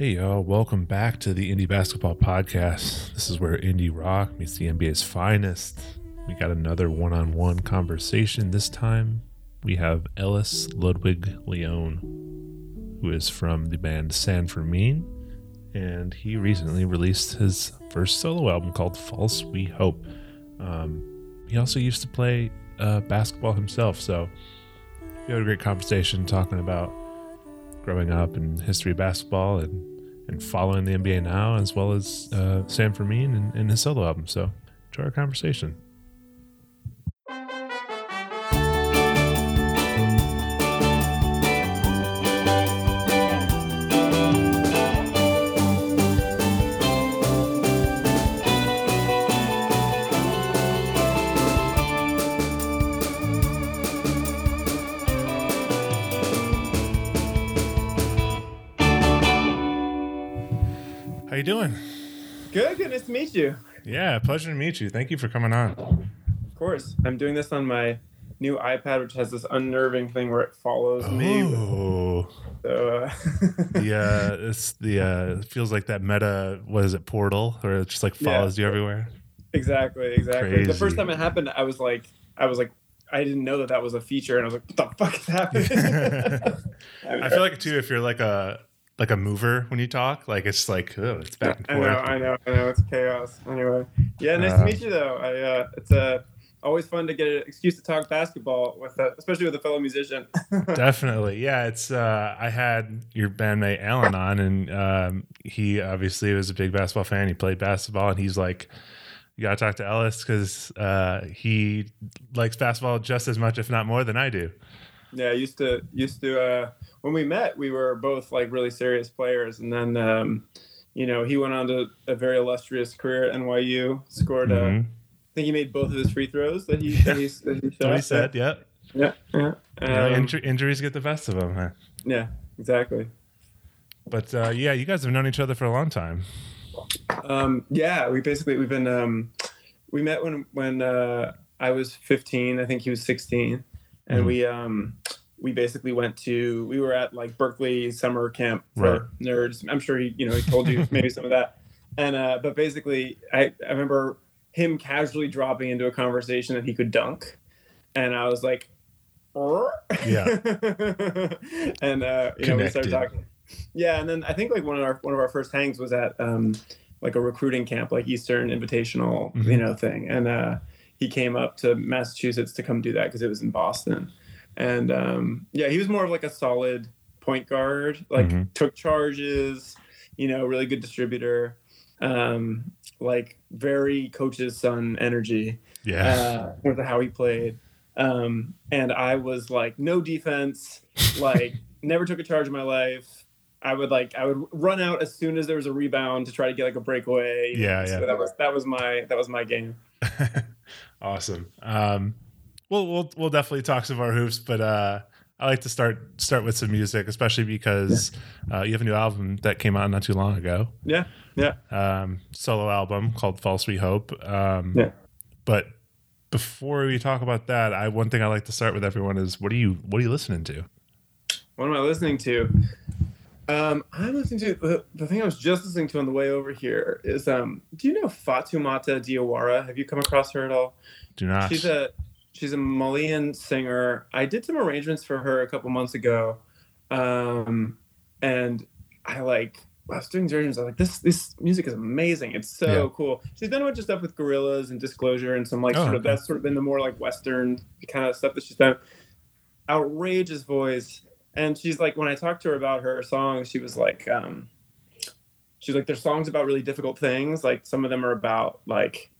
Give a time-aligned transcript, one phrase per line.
[0.00, 3.12] Hey, y'all, welcome back to the Indie Basketball Podcast.
[3.12, 5.78] This is where indie rock meets the NBA's finest.
[6.26, 8.50] We got another one on one conversation.
[8.50, 9.20] This time
[9.62, 11.98] we have Ellis Ludwig Leone,
[13.02, 15.04] who is from the band San Fermin,
[15.74, 20.02] and he recently released his first solo album called False We Hope.
[20.58, 24.30] Um, he also used to play uh, basketball himself, so
[25.26, 26.90] we had a great conversation talking about
[27.82, 29.89] growing up and history of basketball and,
[30.30, 34.06] and following the NBA now, as well as uh, San Fermin and, and his solo
[34.06, 34.26] album.
[34.26, 34.50] So
[34.90, 35.76] enjoy our conversation.
[63.34, 63.56] Meet you.
[63.84, 64.90] Yeah, pleasure to meet you.
[64.90, 65.70] Thank you for coming on.
[65.72, 66.94] Of course.
[67.04, 67.98] I'm doing this on my
[68.38, 71.42] new iPad, which has this unnerving thing where it follows me.
[71.42, 72.28] Oh,
[72.62, 73.10] So, uh,
[73.82, 76.60] yeah, it's the uh, it feels like that meta.
[76.66, 78.32] What is it, Portal, where it just like Yeah.
[78.36, 79.08] follows you everywhere.
[79.52, 80.64] exactly, exactly.
[80.64, 82.04] The first time it happened, I was like,
[82.36, 82.70] I was like,
[83.12, 85.16] I didn't know that that was a feature, and I was like, what the fuck
[85.18, 86.64] is happening?
[87.24, 88.60] I feel like too if you're like a
[89.00, 91.80] like a mover when you talk, like it's like oh, it's back and forth.
[91.80, 92.68] I know, I know, I know.
[92.68, 93.40] It's chaos.
[93.50, 93.86] Anyway,
[94.20, 95.16] yeah, nice Uh, to meet you, though.
[95.16, 96.22] I, uh, it's uh,
[96.62, 99.80] always fun to get an excuse to talk basketball with, a, especially with a fellow
[99.80, 100.26] musician.
[100.74, 101.66] Definitely, yeah.
[101.66, 106.70] It's uh, I had your bandmate Allen on, and um, he obviously was a big
[106.70, 107.26] basketball fan.
[107.26, 108.68] He played basketball, and he's like,
[109.36, 111.86] "You gotta talk to Ellis because uh, he
[112.34, 114.50] likes basketball just as much, if not more, than I do."
[115.14, 116.70] Yeah, I used to used to uh
[117.02, 120.44] when we met we were both like really serious players and then um
[120.92, 124.64] you know, he went on to a very illustrious career at NYU, scored uh.
[124.66, 124.84] I
[125.36, 128.00] think he made both of his free throws that he that he, that he he
[128.00, 128.34] said.
[128.34, 128.54] Yeah,
[128.92, 129.54] Yeah, yeah.
[129.80, 131.54] Um, inju- injuries get the best of him.
[131.54, 131.70] Huh?
[132.04, 132.26] yeah,
[132.58, 133.08] exactly.
[134.08, 136.22] But uh, yeah, you guys have known each other for a long time.
[137.24, 139.30] Um yeah, we basically we've been um
[139.92, 143.62] we met when when uh I was 15, I think he was 16
[144.08, 144.26] and Mhm.
[144.26, 144.94] we um
[145.40, 149.00] we basically went to we were at like Berkeley summer camp for Right.
[149.22, 149.64] nerds.
[149.68, 151.58] I'm sure he you know he told you maybe some of that.
[151.96, 154.18] And uh but basically I I remember
[154.52, 157.38] him casually dropping into a conversation that he could dunk
[157.94, 158.68] and I was like
[159.36, 159.70] "Er?"
[160.06, 160.24] Yeah.
[161.82, 163.24] and uh you know we started talking.
[163.74, 165.92] Yeah, and then I think like one of our one of our first hangs was
[165.92, 166.54] at um
[167.00, 169.44] like a recruiting camp like Eastern Invitational, Mhm.
[169.44, 170.08] you know, thing.
[170.08, 170.58] And uh
[170.96, 174.12] he came up to Massachusetts to come do that because it was in Boston.
[174.56, 176.88] And um, yeah, he was more of like a solid
[177.20, 178.52] point guard, like Mhm.
[178.54, 179.76] took charges,
[180.16, 181.56] you know, really good distributor,
[182.00, 187.58] um, like very coach's son energy Yeah, uh, with how he played.
[187.96, 190.80] Um, and I was like, no defense,
[191.18, 193.24] like never took a charge in my life.
[193.62, 196.32] I would like I would run out as soon as there was a rebound to
[196.32, 197.54] try to get like a breakaway.
[197.56, 198.06] Yeah, So yeah.
[198.06, 199.76] that was that was my that was my game.
[201.02, 201.52] awesome.
[201.62, 202.14] Um,
[202.70, 205.00] we'll we'll we'll definitely talk some more hoops, but uh,
[205.38, 208.12] I like to start start with some music, especially because
[208.52, 210.68] uh, you have a new album that came out not too long ago.
[210.84, 211.04] Yeah,
[211.34, 211.54] yeah.
[211.70, 214.90] Um, solo album called "False We Hope." Um, Yeah.
[215.44, 215.66] But
[216.30, 219.40] before we talk about that, I one thing I like to start with everyone is
[219.40, 220.64] what are you what are you listening to?
[221.56, 222.48] What am I listening to?
[223.48, 226.30] Um, I'm listening to the, the thing I was just listening to on the way
[226.30, 227.62] over here is um.
[227.74, 229.66] Do you know Fatoumata Diawara?
[229.66, 230.74] Have you come across her at all?
[231.16, 231.48] Do not.
[231.48, 231.90] She's a
[232.40, 234.06] she's a Malian singer.
[234.14, 236.38] I did some arrangements for her a couple months ago,
[236.90, 237.76] um,
[238.22, 238.66] and
[239.04, 239.58] I like.
[239.92, 240.56] I was doing arrangements.
[240.56, 242.32] I was like, this this music is amazing.
[242.32, 242.88] It's so Yeah.
[242.94, 243.22] cool.
[243.34, 245.96] She's done a bunch of stuff with Gorillaz and Disclosure and some like Oh, sort
[245.96, 246.10] of okay.
[246.10, 247.58] that's sort of been the more like Western
[247.88, 248.76] kind of stuff that she's done.
[249.68, 251.02] Outrageous voice,
[251.34, 254.48] and she's like when I talked to her about her songs, she was like, um,
[255.58, 257.42] she's like, there's songs about really difficult things.
[257.42, 259.10] Like some of them are about like,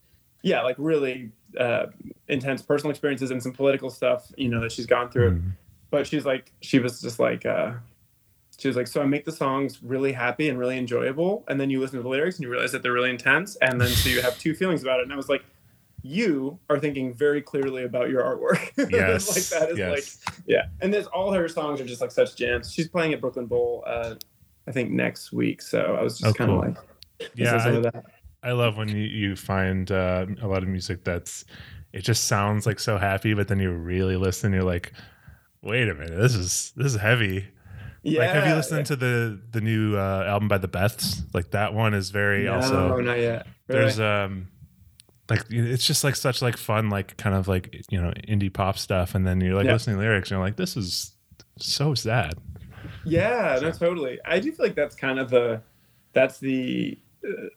[0.41, 1.87] yeah, like really uh,
[2.27, 5.31] intense personal experiences and some political stuff, you know, that she's gone through.
[5.31, 5.51] Mhm.
[5.89, 7.73] But she's like, she was just like, uh,
[8.57, 11.69] she was like, so I make the songs really happy and really enjoyable, and then
[11.69, 14.07] you listen to the lyrics and you realize that they're really intense, and then so
[14.09, 15.03] you have two feelings about it.
[15.03, 15.43] And I was like,
[16.03, 18.71] you are thinking very clearly about your artwork.
[18.91, 20.19] Yes, like that is yes.
[20.25, 20.65] like, yeah.
[20.81, 22.71] And there's all her songs are just like such jams.
[22.71, 24.15] She's playing at Brooklyn Bowl, uh,
[24.67, 25.61] I think next week.
[25.61, 26.69] So I was just Oh, kind of cool.
[26.69, 28.11] like, Yeah, listen to some I-.
[28.43, 31.45] I love when you, you find uh, a lot of music that's
[31.93, 34.93] it just sounds like so happy, but then you really listen, you're like,
[35.61, 37.47] wait a minute, this is this is heavy.
[38.03, 38.21] Yeah.
[38.21, 41.21] like, have you listened to the the new uh, album by the Beths?
[41.33, 43.01] Like that one is very also no, also.
[43.03, 43.45] not yet.
[43.67, 43.81] Really?
[43.81, 44.47] There's um,
[45.29, 48.77] like it's just like such like fun like kind of like you know indie pop
[48.79, 49.73] stuff, and then you're like Yeah.
[49.73, 51.13] listening to lyrics, and you're like, this is
[51.57, 52.33] so sad.
[53.05, 54.19] Yeah, no, totally.
[54.25, 55.61] I do feel like that's kind of the
[56.13, 56.97] that's the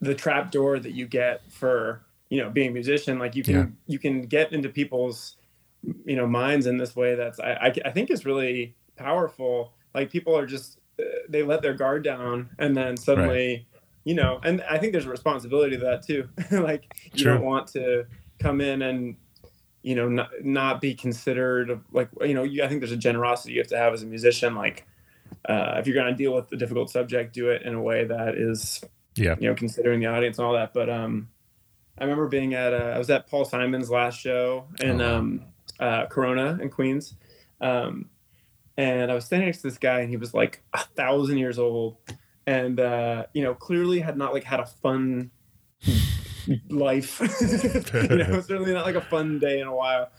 [0.00, 3.18] the trap door that you get for you know being a musician.
[3.18, 3.66] Like you can Yeah.
[3.86, 5.36] you can get into people's
[6.04, 7.14] you know minds in this way.
[7.14, 9.72] That's I I, I think is really powerful.
[9.94, 13.66] Like people are just uh, they let their guard down and then suddenly
[14.04, 16.28] you know and I think there's a responsibility to that too.
[16.50, 17.34] like you True.
[17.34, 18.06] don't want to
[18.38, 19.16] come in and
[19.82, 23.52] you know not, not be considered like you know you, i think there's a generosity
[23.52, 24.86] you have to have as a musician like
[25.46, 28.04] uh, if you're going to deal with a difficult subject do it in a way
[28.04, 28.82] that is
[29.16, 29.36] Yeah.
[29.38, 31.28] you know considering the audience and all that but um
[31.98, 35.42] i remember being at uh, i was at paul simon's last show in Oh, um
[35.80, 37.14] uh corona in queens
[37.60, 38.10] um
[38.76, 41.58] and i was standing next to this guy and he was like a thousand years
[41.58, 41.96] old
[42.46, 45.30] and uh you know clearly had not like had a fun
[46.68, 47.20] life.
[47.40, 50.10] you know, certainly not like a fun day in a while.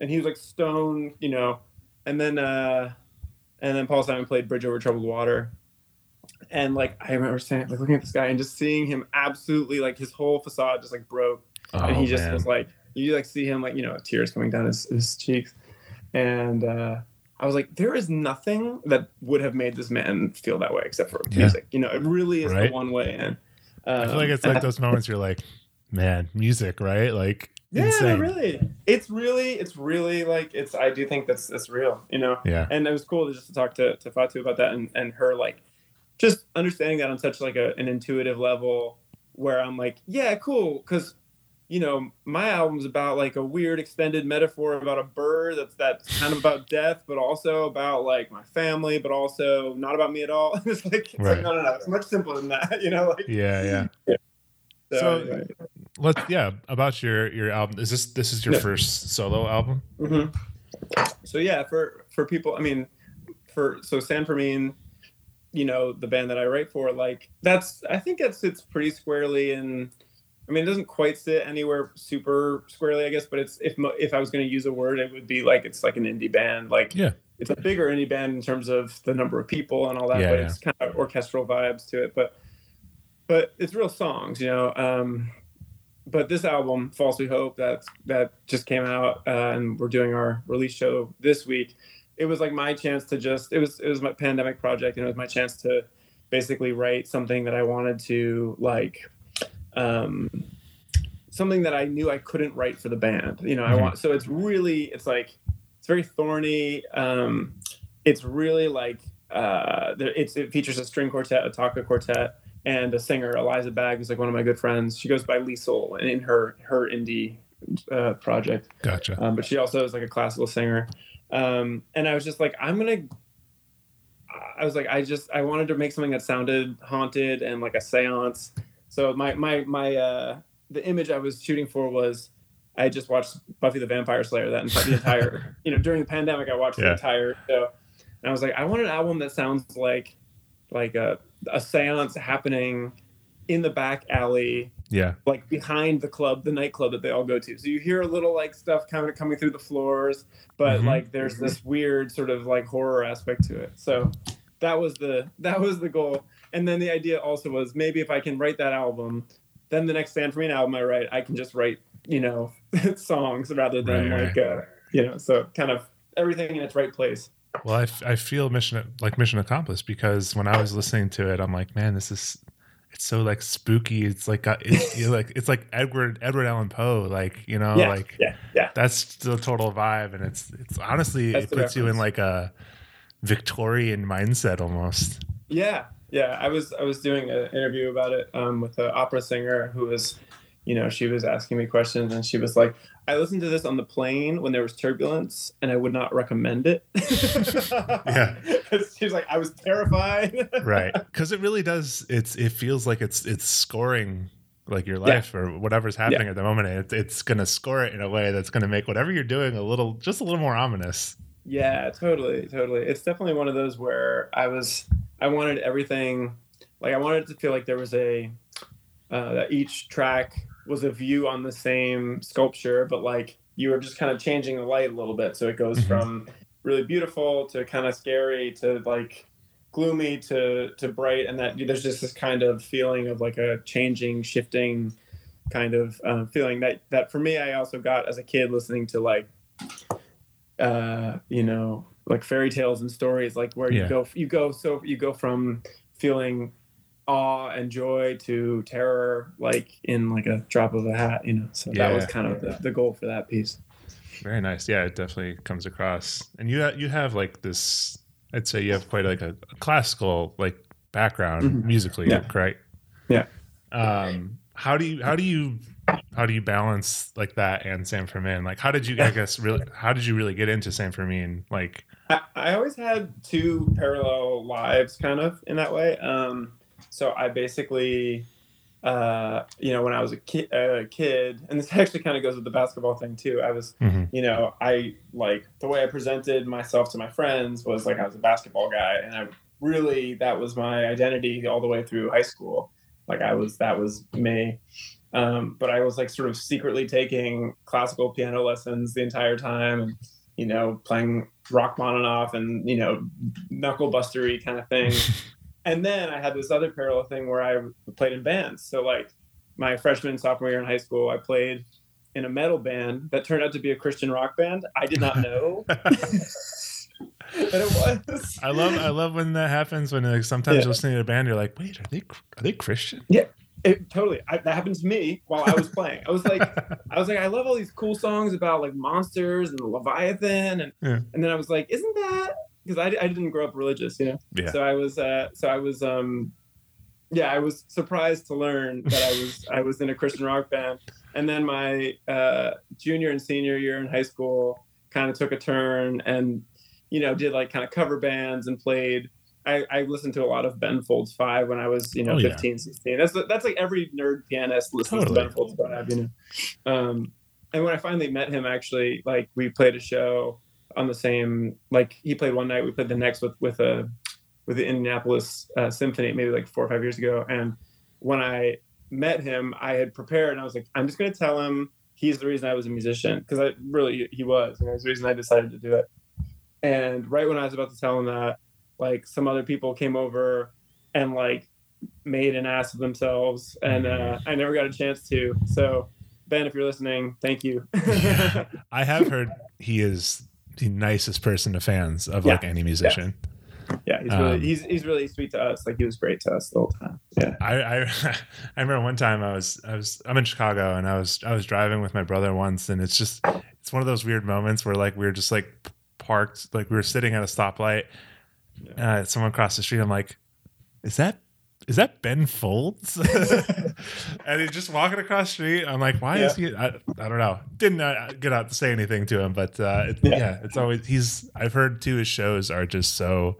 [0.00, 1.60] And he was like stone, you know.
[2.06, 2.92] And then uh
[3.62, 5.52] and then Paul Simon played Bridge Over Troubled Water.
[6.50, 9.80] And like I remember saying like looking at this guy and just seeing him absolutely
[9.80, 11.44] like his whole facade just like broke.
[11.72, 12.34] and he Oh, just man.
[12.34, 15.54] was like you like see him like, you know, tears coming down his, his cheeks.
[16.14, 16.96] And uh
[17.38, 20.82] I was like, there is nothing that would have made this man feel that way
[20.84, 21.38] except for Yeah.
[21.38, 21.66] music.
[21.70, 22.68] You know, it really is Right.
[22.68, 23.36] the one way in.
[23.86, 25.40] I feel like it's Um, like those moments you're like,
[25.90, 27.14] man, music, right?
[27.14, 28.18] Like Yeah, insane.
[28.18, 28.60] really.
[28.86, 30.74] It's really, it's really like it's.
[30.74, 32.38] I do think that's that's real, you know.
[32.44, 32.66] Yeah.
[32.70, 35.12] And it was cool to just to talk to to Fatu about that and and
[35.14, 35.62] her like
[36.20, 38.98] just understanding that on such like a, an intuitive level
[39.32, 41.14] where I'm like, yeah, cool, because
[41.68, 46.20] you know my album's about like a weird extended metaphor about a bird that's that's
[46.20, 50.22] kind of about death, but also about like my family, but also not about me
[50.22, 50.60] at all.
[50.66, 51.36] it's like it's Right.
[51.36, 53.08] like no, no, no, it's much simpler than that, you know.
[53.08, 54.16] Like Yeah, yeah.
[54.92, 55.46] so, So- anyway.
[55.98, 57.78] Let's yeah, about your your album.
[57.78, 58.60] Is this this is your Yeah.
[58.60, 59.82] first solo album?
[59.98, 60.26] hmm
[61.24, 62.86] So yeah, for for people, I mean,
[63.54, 64.74] for so San Fermin,
[65.52, 68.90] you know, the band that I write for, like that's I think that sits pretty
[68.90, 69.90] squarely in.
[70.48, 74.12] I mean, it doesn't quite sit anywhere super squarely, I guess, but it's if if
[74.14, 76.30] I was going to use a word, it would be like it's like an indie
[76.30, 77.10] band, like Yeah.
[77.38, 80.20] it's a bigger indie band in terms of the number of people and all that,
[80.20, 80.46] Yeah, but yeah.
[80.46, 82.36] it's kind of orchestral vibes to it, but
[83.28, 84.72] but it's real songs, you know.
[84.74, 85.30] Um,
[86.06, 90.14] but this album, "False We Hope," that that just came out, uh, and we're doing
[90.14, 91.76] our release show this week.
[92.20, 95.04] It was like my chance to just it was it was my pandemic project, and
[95.04, 95.84] it was my chance to
[96.28, 99.10] basically write something that I wanted to like.
[99.74, 100.28] Um,
[101.30, 103.40] something that I knew I couldn't write for the band.
[103.42, 103.80] You know, I Mhm.
[103.80, 105.30] want so it's really it's like
[105.78, 106.84] it's very thorny.
[106.88, 107.54] Um,
[108.04, 108.98] it's really like
[109.30, 112.34] uh, there, it's it features a string quartet, Attacca quartet,
[112.66, 114.98] and a singer, Eliza Bagg, who's like one of my good friends.
[114.98, 117.36] She goes by Lisel in her her indie
[117.90, 119.22] uh, project, Gotcha.
[119.22, 120.86] um, but she also is like a classical singer.
[121.32, 123.02] Um, and I was just like, I'm gonna.
[124.58, 127.74] I was like, I just I wanted to make something that sounded haunted and like
[127.74, 128.50] a séance.
[128.88, 130.40] So my my my uh,
[130.70, 132.30] the image I was shooting for was
[132.76, 136.06] I just watched Buffy the Vampire Slayer that enti- the entire you know during the
[136.06, 137.68] pandemic I watched the entire show
[138.22, 140.16] and I was like I want an album that sounds like
[140.70, 141.18] like a
[141.48, 142.92] a séance happening
[143.50, 145.14] in the back alley Yeah.
[145.26, 147.58] like behind the club, the nightclub that they all go to.
[147.58, 150.24] So you hear a little like stuff coming coming through the floors,
[150.56, 150.84] but Mhm.
[150.86, 153.72] like there's this weird sort of like horror aspect to it.
[153.74, 154.12] So
[154.60, 156.24] that was the that was the goal.
[156.52, 159.26] And then the idea also was maybe if I can write that album,
[159.68, 162.52] then the next San Fermin album I write, I can just write, you know,
[162.96, 164.60] songs rather than Right, like uh
[164.92, 167.30] you know, so kind of everything in its right place.
[167.64, 171.32] Well, I, f- I feel mission like mission accomplished because when I was listening to
[171.32, 172.38] it, I'm like, man, this is
[172.92, 174.04] it's so like spooky.
[174.04, 177.88] It's like got- it's like it's like Edward Edward Allan Poe, like you know, yeah,
[177.88, 178.70] like yeah, yeah.
[178.74, 182.52] that's the total vibe, and it's it's honestly That's it puts you in like a
[183.22, 185.22] Victorian mindset almost.
[185.48, 186.38] Yeah, yeah.
[186.40, 189.86] I was I was doing an interview about it um, with an opera singer who
[189.86, 190.18] was,
[190.70, 192.74] you know, she was asking me questions and she was like,
[193.08, 196.14] "I listened to this on the plane when there was turbulence, and I would not
[196.14, 196.84] recommend it."
[198.06, 198.36] Yeah.
[198.96, 203.00] she was like, "I was terrified." right because it really does it's it feels like
[203.00, 204.30] it's it's scoring
[204.68, 205.14] like your Yeah.
[205.14, 208.30] life or whatever's happening at the moment it, it's gonna score it in a way
[208.30, 212.46] that's gonna make whatever you're doing a little just a little more ominous Yeah, totally,
[212.46, 212.82] totally.
[212.82, 214.84] It's definitely one of those where I was,
[215.20, 216.36] I wanted everything,
[216.80, 218.30] like I wanted it to feel like there was a,
[219.10, 223.78] uh, that each track was a view on the same sculpture, but like you were
[223.78, 225.86] just kind of changing the light a little bit, so it goes Mhm.
[225.88, 226.28] from
[226.62, 229.26] really beautiful to kind of scary to like,
[229.72, 233.58] gloomy to to bright, and that there's just this kind of feeling of like a
[233.64, 234.92] changing, shifting
[235.50, 238.86] kind of uh, feeling that that for me I also got as a kid listening
[238.88, 239.28] to like
[240.58, 243.84] uh, you know like fairy tales and stories like where Yeah.
[243.84, 245.62] you go you go so you go from
[245.98, 246.52] feeling
[247.06, 251.48] awe and joy to terror like in like a drop of a hat you know
[251.52, 252.10] so that was Yeah.
[252.10, 253.58] kind of the, the goal for that piece
[254.22, 254.68] Very nice.
[254.68, 256.28] Yeah, it definitely comes across.
[256.38, 257.96] And you you have like this.
[258.34, 260.58] I'd say you have quite like a, a classical like
[260.92, 261.64] background Mhm.
[261.64, 262.20] musically, Yeah.
[262.28, 262.60] correct?
[263.08, 263.26] Yeah.
[263.72, 265.58] Um, how do you how do you
[266.14, 268.44] how do you balance like that and San Fermin?
[268.44, 271.44] Like, how did you I guess really how did you really get into San Fermin?
[271.50, 275.96] Like, I, I always had two parallel lives kind of in that way.
[275.98, 276.52] Um,
[276.90, 278.24] so I basically,
[278.82, 282.22] uh, you know, when I was a ki- a kid, and this actually kind of
[282.22, 283.40] goes with the basketball thing too.
[283.42, 284.08] I was, Mhm.
[284.12, 288.06] you know, I like the way I presented myself to my friends was like I
[288.06, 289.26] was a basketball guy, and I
[289.60, 292.70] really that was my identity all the way through high school.
[293.08, 294.58] Like I was that was me.
[295.12, 299.80] Um, but I was like sort of secretly taking classical piano lessons the entire time,
[299.82, 299.96] and
[300.36, 303.02] you know, playing Rachmaninoff and off and you know,
[303.50, 304.92] knuckle bustery kind of thing.
[305.64, 307.60] and then I had this other parallel thing where I
[307.96, 308.64] played in bands.
[308.64, 309.10] So like
[309.56, 311.64] my freshman and sophomore year in high school, I played
[312.14, 314.64] in a metal band that turned out to be a Christian rock band.
[314.76, 318.38] I did not know that it was.
[318.42, 320.68] I love I love when that happens when like sometimes Yeah.
[320.68, 321.98] listening to a band you're like, wait, are they
[322.38, 323.04] are they Christian?
[323.08, 323.24] Yeah,
[323.64, 324.20] it, totally.
[324.28, 326.02] I, that happened to me while I was playing.
[326.06, 326.42] I was like,
[326.90, 330.60] I was like, I love all these cool songs about like monsters and the Leviathan,
[330.62, 331.00] and Yeah.
[331.14, 332.32] and then I was like, isn't that
[332.64, 334.18] because I, I didn't grow up religious, you know?
[334.34, 334.50] yeah.
[334.50, 336.32] So I was, uh, so I was, um,
[337.10, 340.50] yeah, I was surprised to learn that I was, I was in a Christian rock
[340.50, 340.78] band,
[341.14, 344.58] and then my uh, junior and senior year in high school
[344.90, 346.42] kind of took a turn, and
[346.90, 349.08] you know, did like kind of cover bands and played.
[349.46, 352.14] I, I listened to a lot of Ben Folds Five when I was, you know,
[352.14, 352.30] Oh, yeah.
[352.30, 352.98] 15, 16.
[352.98, 355.18] That's that's like every nerd pianist listens Totally.
[355.20, 355.96] to Ben Folds Five, you
[356.66, 356.72] know.
[356.72, 357.12] Um,
[357.52, 360.40] and when I finally met him, actually, like we played a show
[360.76, 363.88] on the same, like he played one night, we played the next with with a
[364.46, 367.24] with the Indianapolis uh, Symphony, maybe like four or five years ago.
[367.28, 367.54] And
[368.00, 368.56] when I
[368.90, 371.70] met him, I had prepared, and I was like, I'm just going to tell him
[371.94, 374.90] he's the reason I was a musician because I really he was, and was the
[374.90, 375.86] reason I decided to do it.
[376.62, 378.38] And right when I was about to tell him that,
[378.78, 380.52] like some other people came over
[380.94, 381.48] and like
[382.04, 385.34] made an ass of themselves, and uh, I never got a chance to.
[385.46, 385.88] So
[386.30, 387.66] Ben, if you're listening, thank you.
[387.74, 390.22] I have heard he is
[390.60, 392.34] the nicest person to fans of Yeah.
[392.34, 393.14] like any musician.
[393.86, 395.66] yeah, he's really Um, he's he's really sweet to us.
[395.66, 397.00] Like he was great to us the whole time.
[397.18, 397.34] Yeah.
[397.40, 397.76] I, I
[398.56, 401.32] I remember one time I was I was I'm in Chicago and I was I
[401.32, 403.20] was driving with my brother once and it's just
[403.60, 405.46] it's one of those weird moments where like we were just like
[405.98, 407.84] parked like we were sitting at a stoplight
[408.76, 410.16] uh, someone across the street I'm like
[410.82, 411.18] is that
[411.70, 412.96] is that Ben Folds
[414.26, 416.66] and he's just walking across the street I'm like why is he I,
[416.98, 419.98] I don't know didn't uh, get out to say anything to him but uh, it,
[420.02, 420.18] Yeah.
[420.18, 423.36] yeah it's always he's I've heard too his shows are just so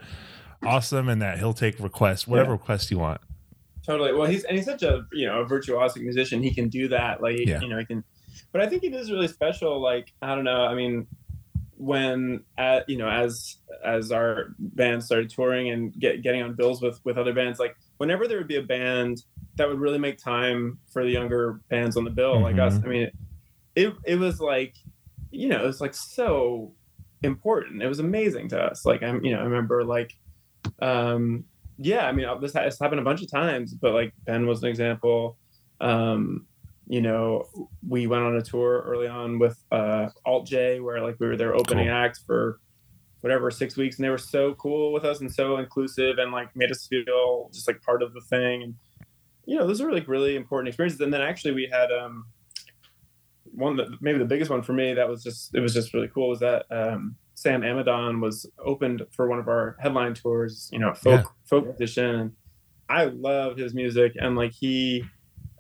[0.65, 2.53] awesome and that he'll take requests whatever Yeah.
[2.53, 3.21] request you want
[3.83, 4.13] Totally.
[4.13, 6.43] Well, he's and he's such a you know a virtuosic musician.
[6.43, 7.23] He can do that.
[7.23, 7.61] Like Yeah.
[7.61, 8.05] you know he can.
[8.53, 9.81] But I think it is really special.
[9.81, 10.65] Like I don't know.
[10.67, 11.07] I mean,
[11.77, 16.83] when at you know as as our band started touring and get, getting on bills
[16.83, 19.23] with with other bands, like whenever there would be a band
[19.57, 22.77] that would really make time for the younger bands on the bill, like us.
[22.83, 23.11] I mean,
[23.77, 24.75] it it was like
[25.31, 26.73] you know it was like so
[27.23, 27.83] important.
[27.83, 28.87] It was amazing to us.
[28.87, 30.15] Like I'm you know I remember like
[30.81, 31.45] um
[31.77, 34.63] yeah, I mean, uh, this has happened a bunch of times, but like Ben was
[34.63, 35.37] an example.
[35.81, 36.47] Um,
[36.87, 37.49] you know,
[37.87, 41.37] we went on a tour early on with uh, Alt J, where like we were
[41.37, 41.95] their opening Cool.
[41.95, 42.61] act for
[43.21, 46.55] whatever six weeks, and they were so cool with us and so inclusive, and like
[46.55, 48.63] made us feel just like part of the thing.
[48.63, 48.75] And
[49.47, 51.01] you know, those are like really important experiences.
[51.01, 52.27] And then actually, we had um,
[53.45, 56.09] one that maybe the biggest one for me that was just it was just really
[56.09, 60.79] cool was that um, Sam Amidon was opened for one of our headline tours, you
[60.79, 61.25] know, folk Yeah.
[61.47, 61.77] folk.
[61.97, 62.33] And
[62.89, 65.05] I love his music and like he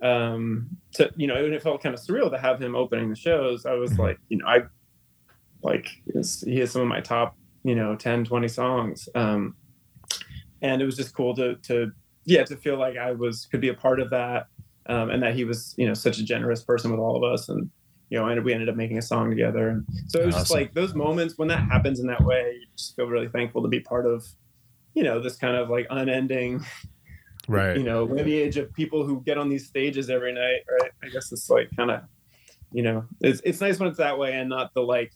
[0.03, 3.67] um to you know, it felt kind of surreal to have him opening the shows.
[3.67, 3.99] I was Mhm.
[3.99, 4.63] like, you know, I
[5.63, 9.09] like he has some of my top, you know, 10, 20 songs.
[9.15, 9.57] Um
[10.63, 11.93] and it was just cool to to
[12.25, 14.47] yeah, to feel like I was could be a part of that.
[14.87, 17.49] Um, and that he was, you know, such a generous person with all of us
[17.49, 17.71] and
[18.11, 19.69] you know, and we ended up making a song together.
[19.69, 22.67] And so it was just like those moments when that happens in that way, you
[22.77, 24.27] just feel really thankful to be part of,
[24.95, 26.65] you know, this kind of like unending,
[27.49, 30.63] right you know, lineage of people who get on these stages every night.
[30.81, 30.91] Right.
[31.05, 32.03] I guess it's like kind of,
[32.73, 35.13] you know, it's, it's nice when it's that way and not the like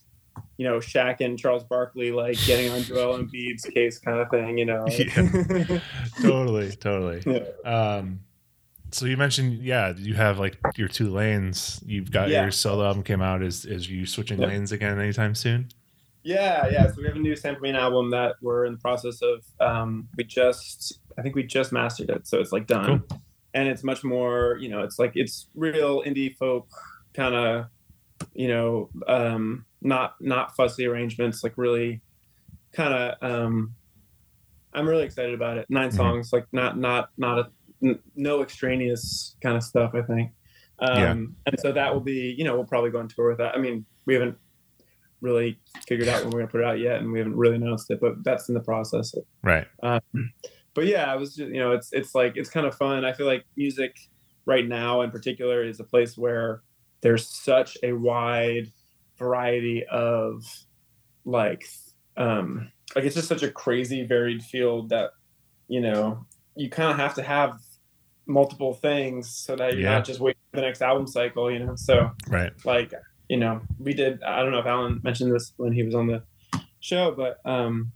[0.56, 4.58] you know, Shaq and Charles Barkley like getting on Joel Embiid's case kind of thing,
[4.58, 4.86] you know.
[4.88, 5.80] Yeah.
[6.22, 7.22] totally, totally.
[7.26, 7.70] Yeah.
[7.70, 8.20] Um,
[8.90, 11.82] so you mentioned, yeah, you have like your two lanes.
[11.84, 12.42] You've got Yeah.
[12.42, 13.42] your solo album came out.
[13.42, 14.48] Is is you switching Yep.
[14.48, 15.68] lanes again anytime soon?
[16.22, 16.86] Yeah, yeah.
[16.86, 19.44] So we have a new San Fermin album that we're in the process of.
[19.60, 23.02] Um, we just, I think we just mastered it, so it's like done,
[23.52, 24.56] and it's much more.
[24.60, 26.66] You know, it's like it's real indie folk
[27.14, 27.66] kind of,
[28.34, 32.00] you know, um, not not fussy arrangements, like really,
[32.72, 33.16] kind of.
[33.22, 33.74] Um,
[34.72, 35.66] I'm really excited about it.
[35.68, 35.94] 9 Mhm.
[35.94, 37.50] songs, like not not not a
[37.82, 39.94] n- no extraneous kind of stuff.
[39.94, 40.32] I think.
[40.80, 41.10] Um, Yeah.
[41.46, 43.54] And so that will be, you know, we'll probably go on tour with that.
[43.54, 44.36] I mean, we haven't
[45.20, 47.90] really figured out when we're gonna put it out yet, and we haven't really announced
[47.90, 49.14] it, but that's in the process.
[49.42, 49.66] Right.
[49.82, 50.00] Um,
[50.74, 53.04] but yeah, I was just, you know, it's it's like it's kind of fun.
[53.04, 53.96] I feel like music
[54.46, 56.62] right now, in particular, is a place where
[57.04, 58.66] there's such a wide
[59.18, 60.42] variety of
[61.24, 61.62] like
[62.16, 65.10] um like it's just such a crazy varied field that
[65.68, 67.52] you know you kind of have to have
[68.26, 69.92] multiple things so that you're Yeah.
[69.96, 72.52] not just waiting for the next album cycle you know so Right.
[72.64, 72.92] like
[73.28, 76.06] you know we did i don't know if allen mentioned this when he was on
[76.06, 76.22] the
[76.80, 77.92] show but um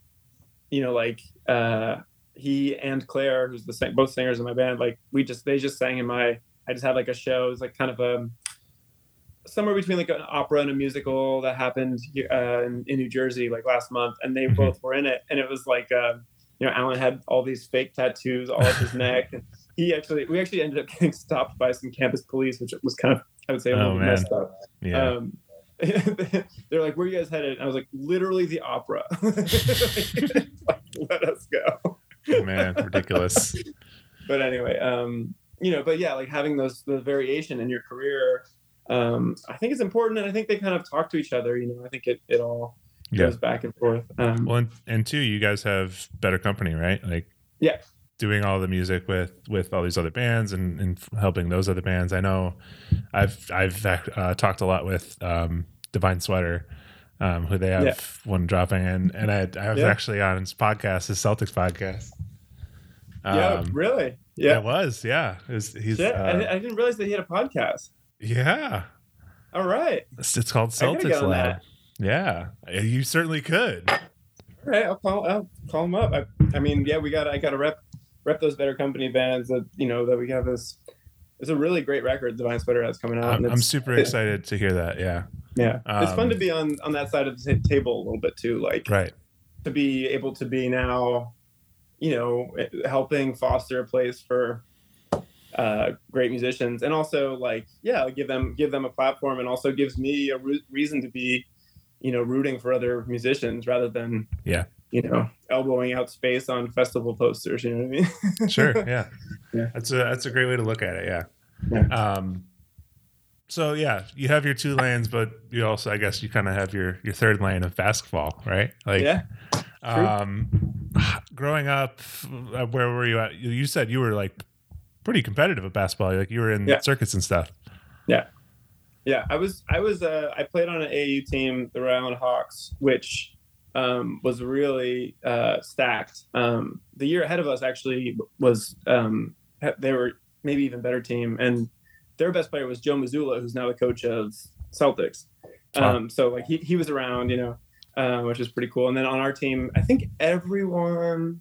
[0.70, 1.96] you know like uh
[2.34, 5.78] he and claire who's the both singers in my band like we just they just
[5.78, 6.38] sang in my
[6.68, 8.28] i just had like a show it was like kind of a
[9.48, 11.98] somewhere between like an opera and a musical that happened
[12.30, 14.56] uh, in, in new jersey like last month and they Mhm.
[14.56, 16.14] both were in it and it was like uh
[16.58, 19.42] you know allen had all these fake tattoos all up his neck and
[19.76, 23.14] he actually we actually ended up getting stopped by some campus police which was kind
[23.14, 24.50] of i would say a Oh, little messed up
[24.82, 25.10] Yeah.
[25.16, 25.36] um,
[25.80, 30.48] they're like, "Where are you guys headed?" And I was like, "Literally the opera." like,
[31.08, 32.00] let us go.
[32.44, 33.54] Man, ridiculous.
[34.26, 38.42] But anyway, um, you know, but yeah, like having those the variation in your career,
[38.88, 41.56] um, I think it's important, and I think they kind of talk to each other.
[41.56, 42.76] You know, I think it it all
[43.10, 43.26] Yeah.
[43.26, 44.04] goes back and forth.
[44.18, 47.02] Um, Well, and, and two, you guys have better company, right?
[47.04, 47.26] Like,
[47.60, 47.78] Yeah.
[48.18, 51.82] doing all the music with with all these other bands and, and helping those other
[51.82, 52.12] bands.
[52.12, 52.54] I know,
[53.12, 56.66] I've I've uh, talked a lot with um, Divine Sweater,
[57.20, 57.94] um, who they have Yeah.
[58.24, 59.88] one dropping, and and I, I was Yeah.
[59.88, 62.10] actually on his podcast, his Celtics podcast.
[63.24, 64.16] yeah, Um, really.
[64.36, 64.58] yeah, Yeah.
[64.58, 65.04] it was.
[65.04, 67.90] Yeah, it was, he's Shit, uh, I, I didn't realize that he had a podcast.
[68.20, 68.84] Yeah.
[69.52, 70.06] All right.
[70.18, 71.60] It's, it's called Celtics Lab.
[71.98, 73.90] Yeah, you certainly could.
[73.90, 73.98] All
[74.66, 75.26] right, I'll call.
[75.26, 76.12] I'll call him up.
[76.12, 77.26] I, I mean, yeah, we got.
[77.26, 77.78] I got to rep
[78.24, 80.78] rep those better company bands that you know that we have this.
[81.40, 83.34] It's a really great record Divine Sweater has coming out.
[83.34, 85.00] I'm, and I'm super it- excited to hear that.
[85.00, 85.24] Yeah,
[85.56, 88.20] Yeah, it's fun Um, to be on on that side of the table a little
[88.20, 88.60] bit too.
[88.60, 89.12] Like right.
[89.64, 91.34] to be able to be now,
[91.98, 92.54] you know,
[92.84, 94.64] helping foster a place for
[95.54, 99.72] uh, great musicians, and also like yeah, give them give them a platform, and also
[99.72, 101.44] gives me a re- reason to be,
[102.00, 104.64] you know, rooting for other musicians rather than Yeah.
[104.90, 107.64] you know, elbowing out space on festival posters.
[107.64, 108.48] You know what I mean?
[108.48, 108.72] Sure.
[108.86, 109.08] Yeah.
[109.52, 109.70] Yeah.
[109.74, 111.06] That's a that's a great way to look at it.
[111.06, 111.22] Yeah.
[111.70, 111.86] Yeah.
[111.88, 112.44] Um.
[113.50, 116.54] So yeah, you have your two lanes, but you also, I guess, you kind of
[116.54, 118.72] have your your third lane of basketball, right?
[118.84, 119.22] Like, yeah.
[119.52, 119.62] true.
[119.82, 120.48] um,
[121.34, 122.00] growing up,
[122.54, 123.34] uh, where were you at?
[123.36, 124.44] You- You said you were like
[125.08, 126.14] pretty competitive at basketball.
[126.14, 126.80] Like you were in Yeah.
[126.80, 127.50] circuits and stuff.
[128.06, 128.26] Yeah,
[129.06, 132.16] Yeah, I was I was uh, I played on an AAU team, the Rhode Island
[132.16, 133.32] Hawks, which
[133.74, 136.24] um, was really uh, stacked.
[136.34, 139.34] Um, the year ahead of us actually was um,
[139.78, 141.70] they were maybe even better team, and
[142.18, 144.34] their best player was Joe Mazzulla, who's now the coach of
[144.72, 145.24] Celtics.
[145.74, 147.56] Um, so like he, he was around, you know,
[147.96, 148.88] uh, which is pretty cool.
[148.88, 151.40] And then on our team, I think everyone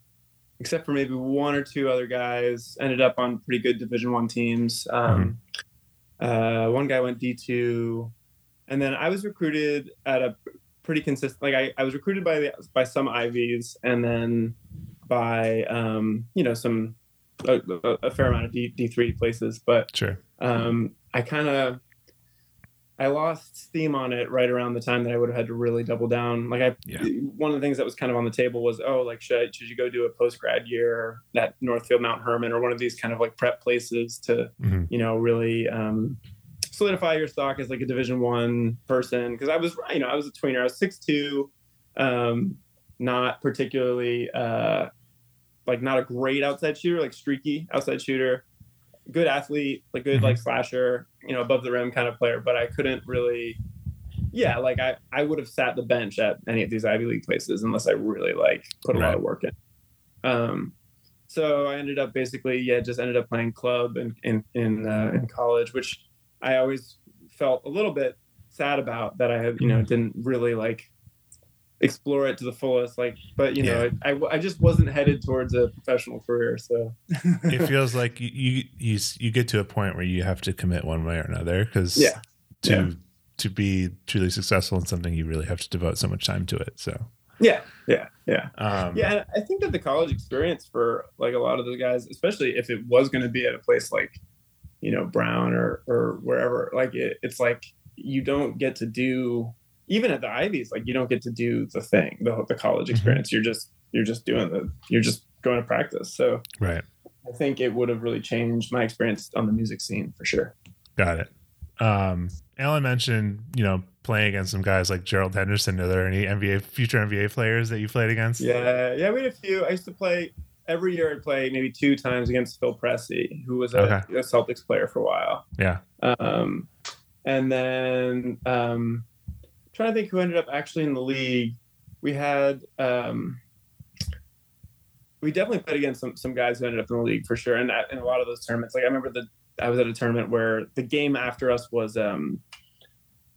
[0.60, 4.28] except for maybe one or two other guys ended up on pretty good Division One
[4.28, 4.88] teams.
[4.89, 5.39] Um,
[6.20, 8.12] uh, one guy went D two,
[8.67, 10.36] and then I was recruited at a
[10.84, 11.41] pretty consistent.
[11.41, 14.56] Like I, I was recruited by the, by some Ivies, and then
[15.08, 16.96] by um, you know some
[17.48, 17.62] a,
[18.04, 19.60] a- fair amount of D D three places.
[19.60, 20.20] But Sure.
[20.39, 21.80] um, I kind of
[23.00, 25.54] I lost steam on it right around the time that I would have had to
[25.54, 26.50] really double down.
[26.50, 27.04] Like I, Yeah.
[27.36, 29.38] one of the things that was kind of on the table was, oh, like should
[29.40, 32.72] I, should you go do a post grad year at Northfield Mount Hermon or one
[32.72, 36.18] of these kind of like prep places to, hmm you know, really um,
[36.72, 39.34] solidify your stock as like a Division One person?
[39.34, 40.60] Because I was, you know, I was a tweener.
[40.62, 41.52] I was six two,
[41.98, 42.56] um,
[43.00, 44.88] not particularly uh,
[45.68, 48.46] like not a great outside shooter, like streaky outside shooter
[49.12, 52.56] good athlete, like good like slasher, you know, above the rim kind of player, but
[52.56, 53.58] I couldn't really
[54.32, 57.24] yeah, like I, I would have sat the bench at any of these Ivy League
[57.24, 59.52] places unless I really like put a lot of work in.
[60.24, 60.74] Um
[61.28, 65.12] so I ended up basically, yeah, just ended up playing club in in in, uh,
[65.13, 66.00] in college, which
[66.41, 66.98] I always
[67.30, 68.15] felt a little bit
[68.50, 69.88] sad about that I had, you know, Mhm.
[69.88, 70.89] didn't really like
[71.82, 72.98] explore it to the fullest.
[72.98, 73.90] Like, but you know, Yeah.
[74.04, 76.58] I, I just wasn't headed towards a professional career.
[76.58, 76.94] So
[77.44, 80.54] it feels like you, you you you get to a point where you have to
[80.54, 82.20] commit one way or another because Yeah.
[82.63, 82.90] to Yeah.
[83.38, 86.56] to be truly successful in something you really have to devote so much time to
[86.58, 87.08] it so
[87.40, 88.50] yeah, yeah, yeah.
[88.58, 91.78] um Yeah, and I think that the college experience for like a lot of the
[91.78, 94.20] guys, especially if it was going to be at a place like,
[94.82, 97.63] you know, Brown or or wherever, like it, it's like
[97.96, 99.54] you don't get to do
[99.88, 102.88] even at the Ivies, like you don't get to do the thing, the the college
[102.88, 102.91] Mhm.
[102.91, 103.32] experience.
[103.32, 106.15] You're just you're just doing the you're just going to practice.
[106.15, 106.84] So right
[107.28, 110.56] I think it would have really changed my experience on the music scene for sure.
[110.97, 111.30] got it
[111.80, 116.26] um allen mentioned you know playing against some guys like gerald henderson are there any
[116.26, 119.63] nba future nba players that you played against Yeah, yeah, we had a few.
[119.63, 120.32] I used to play
[120.67, 121.12] every year.
[121.12, 124.17] I'd play maybe two times against Phil Pressey, who was a, Okay.
[124.19, 125.45] a Celtics player for a while.
[125.60, 126.67] yeah Um,
[127.26, 129.04] and then um,
[129.78, 131.54] trying to think who ended up actually in the league.
[132.02, 133.40] We had um,
[135.22, 137.56] we definitely played against some some guys who ended up in the league for sure.
[137.56, 139.28] And in a lot of those tournaments, like I remember the
[139.62, 142.42] I was at a tournament where the game after us was um,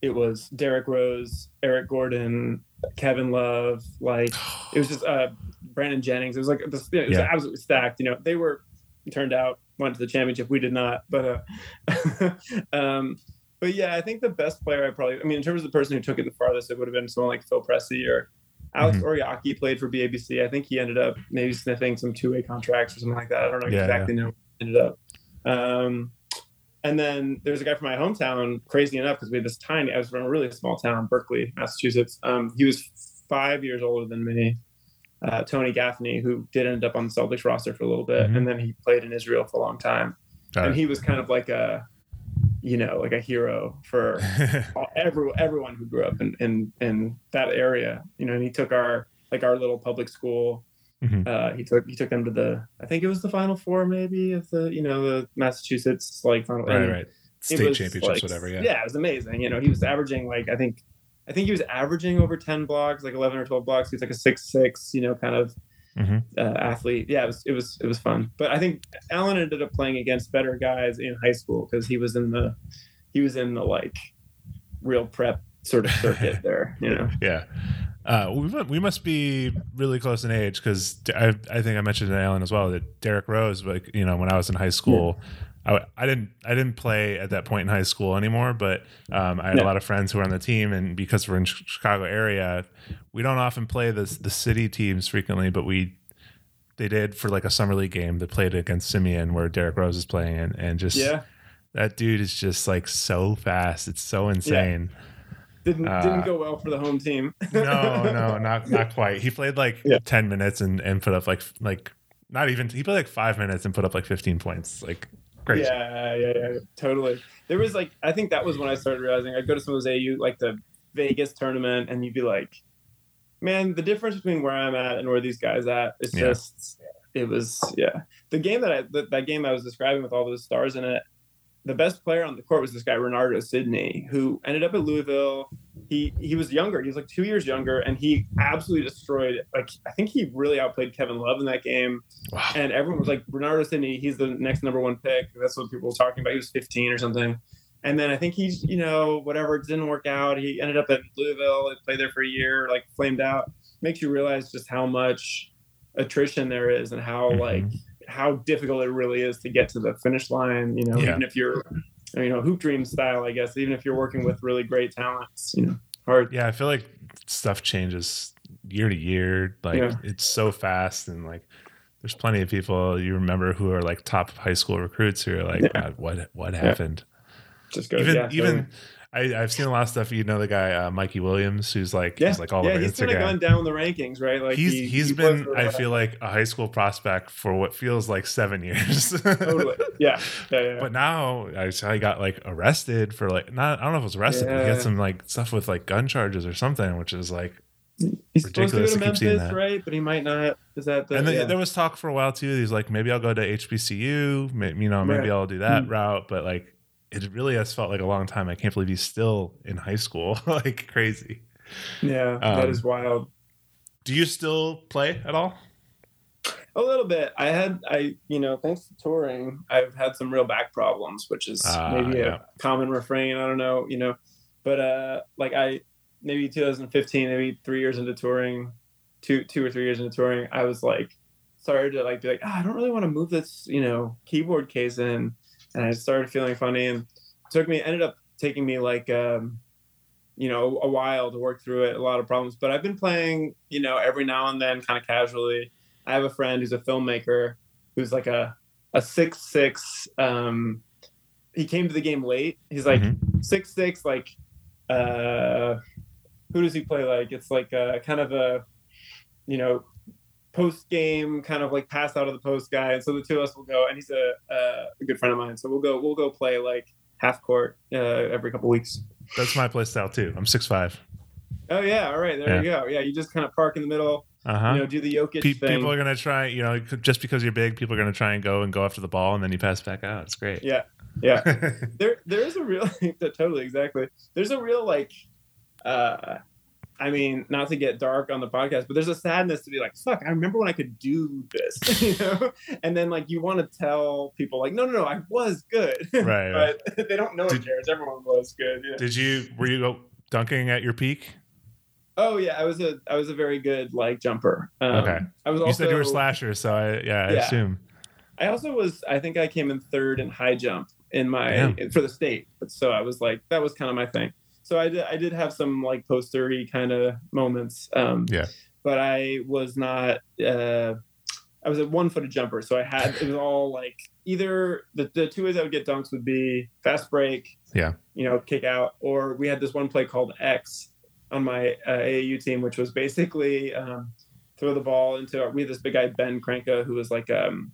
[0.02, 2.62] it was Derrick Rose, Eric Gordon,
[2.96, 4.32] Kevin Love, like
[4.74, 5.28] it was just uh
[5.62, 6.36] Brandon Jennings.
[6.36, 7.28] It was like this, it was Yeah.
[7.30, 8.00] absolutely stacked.
[8.00, 8.62] You know, they were
[9.10, 10.48] turned out went to the championship.
[10.50, 11.42] We did not, but
[11.88, 12.30] uh,
[12.72, 13.16] um,
[13.60, 15.20] but yeah, I think the best player I probably.
[15.20, 16.94] I mean, in terms of the person who took it the farthest, it would have
[16.94, 18.30] been someone like Phil Pressey or
[18.74, 19.02] Alex Mhm.
[19.02, 20.44] Oriakhi played for BABC.
[20.44, 23.44] I think he ended up maybe sniffing some two way contracts or something like that.
[23.44, 24.26] I don't know Yeah, exactly know.
[24.26, 24.98] What ended up.
[25.44, 26.12] Um,
[26.84, 29.92] and then there's a guy from my hometown, crazy enough, because we had this tiny,
[29.92, 32.18] I was from a really small town, Berkley, Massachusetts.
[32.22, 32.88] Um, he was
[33.28, 34.56] five years older than me,
[35.22, 38.30] uh, Tony Gaffney, who did end up on the Celtics roster for a little bit.
[38.30, 38.36] Mhm.
[38.38, 40.16] And then he played in Israel for a long time.
[40.54, 40.78] Got and it.
[40.78, 41.86] he was kind of like a,
[42.62, 44.20] you know, like a hero for
[44.76, 48.50] all, every, everyone who grew up in, in, in that area, you know, and he
[48.50, 50.64] took our, like our little public school
[51.02, 51.26] Mhm.
[51.26, 53.86] uh, he took he took them to the I think it was the final four
[53.86, 57.06] maybe of the you know the Massachusetts like final right right.
[57.40, 58.60] state was, championships like, whatever yeah.
[58.60, 60.84] yeah it was amazing you know he was averaging like I think
[61.26, 63.88] I think he was averaging over ten blocks like eleven or twelve blocks.
[63.88, 65.54] He was like a six six you know kind of
[66.00, 66.24] Mhm.
[66.38, 67.06] uh, athlete.
[67.08, 68.30] Yeah it was it was it was fun.
[68.38, 71.96] But I think Allen ended up playing against better guys in high school because he
[71.98, 72.54] was in the
[73.12, 73.96] he was in the like
[74.82, 77.08] real prep sort of circuit there you know?
[77.20, 77.44] Yeah.
[78.04, 82.10] Uh, we, we must be really close in age because I, I think I mentioned
[82.10, 84.70] to Allen as well that Derrick Rose, like you know, when I was in high
[84.70, 85.20] school,
[85.66, 89.40] I, I didn't I didn't play at that point in high school anymore, but um,
[89.40, 89.64] I had Yeah.
[89.64, 92.04] a lot of friends who were on the team, and because we're in Ch- Chicago
[92.04, 92.64] area,
[93.12, 95.96] we don't often play the the city teams frequently, but we
[96.76, 98.18] they did for like a summer league game.
[98.20, 101.22] They played against Simeon where Derrick Rose is playing, and, and just yeah
[101.74, 103.86] that dude is just like so fast.
[103.86, 104.90] It's so insane.
[105.64, 109.20] didn't Uh, didn't go well for the home team no, no, not not quite.
[109.20, 109.98] He played like Yeah.
[110.06, 111.92] ten minutes and and put up like like
[112.30, 114.82] not even he played like five minutes and put up like fifteen points.
[114.82, 115.06] Like
[115.54, 115.68] crazy.
[115.70, 117.20] Yeah, yeah, yeah, totally.
[117.48, 119.74] There was like, I think that was when I started realizing I'd go to some
[119.74, 120.58] of those AAU, like the
[120.94, 122.54] Vegas tournament, and you'd be like,
[123.40, 126.28] man, the difference between where I'm at and where these guys at is Yeah.
[126.28, 126.80] just,
[127.14, 128.02] it was, yeah.
[128.30, 130.84] The game that I, that, that game I was describing with all those stars in
[130.84, 131.02] it,
[131.64, 134.80] the best player on the court was this guy Renardo Sidney, who ended up at
[134.80, 135.50] Louisville.
[135.88, 136.80] He he was younger.
[136.80, 139.42] He was like two years younger, and he absolutely destroyed.
[139.54, 142.00] Like I think he really outplayed Kevin Love in that game
[142.32, 142.50] Wow.
[142.54, 145.26] and everyone was like Renardo Sidney, he's the next number one pick.
[145.38, 146.30] That's what people were talking about.
[146.30, 147.38] He was 15 or something.
[147.82, 150.36] And then I think he's, you know, whatever, it didn't work out.
[150.38, 153.50] He ended up at Louisville, he played there for a year, like flamed out.
[153.82, 155.50] Makes you realize just how much
[155.96, 157.38] attrition there is and how Mhm.
[157.40, 157.64] like
[158.10, 161.10] how difficult it really is to get to the finish line, you know, Yeah.
[161.10, 161.62] even if you're
[162.16, 165.54] you know, hoop dream style, I guess, even if you're working with really great talents,
[165.56, 166.32] you know, hard.
[166.32, 166.84] Yeah, I feel like
[167.26, 168.34] stuff changes
[168.68, 169.56] year to year.
[169.62, 169.92] Like Yeah.
[170.02, 171.46] it's so fast and like
[172.02, 175.44] there's plenty of people you remember who are like top high school recruits who are
[175.44, 175.68] like, Yeah.
[175.82, 177.04] God, what what happened?
[177.72, 178.68] Just go even yeah, even.
[179.12, 180.12] I, I've seen a lot of stuff.
[180.12, 182.80] You know the guy uh, Mikey Williams, who's like yeah, he's like all yeah, over
[182.80, 184.40] he's kind of gone down the rankings, right?
[184.40, 187.74] Like he's he, he's he been I feel like a high school prospect for what
[187.74, 189.10] feels like seven years.
[189.20, 190.20] totally, yeah,
[190.52, 190.80] yeah, yeah.
[190.80, 194.02] But now I saw he got like arrested for like not I don't know if
[194.02, 194.46] it was arrested.
[194.46, 194.72] But he Yeah.
[194.74, 197.54] had some like stuff with like gun charges or something, which is like.
[198.32, 199.04] He's supposed to go ridiculous to to
[199.36, 199.84] Memphis, right?
[199.84, 200.56] But he might not.
[200.74, 201.16] Is that the?
[201.16, 201.44] and then yeah.
[201.44, 202.58] there was talk for a while too.
[202.58, 204.54] He's like, maybe I'll go to HBCU.
[204.54, 205.30] Maybe, you know, maybe Right.
[205.30, 205.90] I'll do that Mm.
[205.90, 206.26] route.
[206.28, 206.72] But like,
[207.10, 208.48] it really has felt like a long time.
[208.48, 210.38] I can't believe he's still in high school.
[210.46, 211.42] like crazy.
[212.02, 213.30] yeah, that um, is wild.
[214.04, 215.54] Do you still play at all?
[216.76, 217.32] A little bit.
[217.36, 221.48] I had, I, you know, thanks to touring, I've had some real back problems, which
[221.48, 222.36] is Ah, maybe yeah.
[222.36, 223.36] a common refrain.
[223.36, 223.86] I don't know.
[223.88, 224.14] You know,
[224.62, 225.80] but uh, like I
[226.22, 228.72] maybe 2015, maybe three years into touring,
[229.20, 231.10] two two or three years into touring, I was like
[231.56, 234.16] started to like be like, oh, I don't really want to move this, you know,
[234.24, 235.34] keyboard case in,
[235.74, 237.06] and I started feeling funny, and
[237.50, 239.58] took me ended up taking me like um,
[240.36, 242.96] you know a while to work through it, a lot of problems, but I've been
[242.98, 245.70] playing, you know, every now and then, kind of casually.
[246.06, 247.54] I have a friend who's a filmmaker
[247.96, 248.56] who's like a
[248.94, 250.08] a six six.
[250.18, 250.82] Um,
[251.54, 252.58] he came to the game late.
[252.70, 253.44] He's like Mhm.
[253.44, 254.28] six six, like
[254.88, 255.76] uh,
[256.52, 257.32] who does he play like?
[257.32, 258.64] It's like a kind of a
[259.46, 259.84] you know
[260.52, 263.38] post game kind of like pass out of the post guy, and so the two
[263.38, 264.54] of us will go, and he's a, a,
[265.00, 267.96] a good friend of mine, so we'll go we'll go play like half court uh,
[267.98, 269.00] every couple weeks.
[269.36, 270.34] That's my play style too.
[270.36, 270.98] I'm six five.
[271.68, 272.86] Oh yeah, all right, there you go.
[272.86, 274.72] Yeah, you just kind of park in the middle, Uh huh.
[274.72, 275.76] you know, do the Jokic Pe- thing.
[275.76, 278.42] people are gonna try, you know, just because you're big, people are gonna try and
[278.42, 280.24] go and go after the ball, and then you pass back out.
[280.24, 280.64] It's great.
[280.64, 280.82] Yeah,
[281.22, 281.42] yeah.
[281.98, 282.88] there there is a real
[283.36, 285.12] totally exactly there's a real like
[285.84, 286.38] uh
[287.00, 289.78] i mean not to get dark on the podcast but there's a sadness to be
[289.80, 293.40] like fuck i remember when i could do this you know and then like you
[293.40, 296.76] want to tell people like no no no i was good Right, right.
[296.96, 298.96] but they don't know it cares everyone was good yeah.
[298.96, 299.96] Did you were you
[300.30, 301.34] dunking at your peak?
[302.16, 305.18] oh yeah i was a i was a very good like jumper um, Okay.
[305.46, 307.38] i was also you said you were slasher, so I yeah, I Yeah.
[307.46, 307.80] assume.
[308.38, 309.04] I also was.
[309.06, 311.90] I think I came in third in high jump in my Damn.
[311.90, 312.48] for the state.
[312.68, 314.32] So I was like, that was kind of my thing.
[314.70, 315.02] So I did.
[315.02, 317.88] I did have some like postery kind of moments.
[317.94, 318.46] Um, Yeah.
[318.84, 320.20] But I was not.
[320.42, 320.94] Uh,
[321.62, 325.26] I was a one-footed jumper, so I had it was all like either the, the
[325.26, 327.94] two ways I would get dunks would be fast break, Yeah.
[328.14, 330.90] you know, kick out, or we had this one play called X
[331.32, 334.12] on my uh, AAU team, which was basically um,
[334.56, 335.46] throw the ball into.
[335.52, 337.72] We had this big guy Ben Kranka who was like um,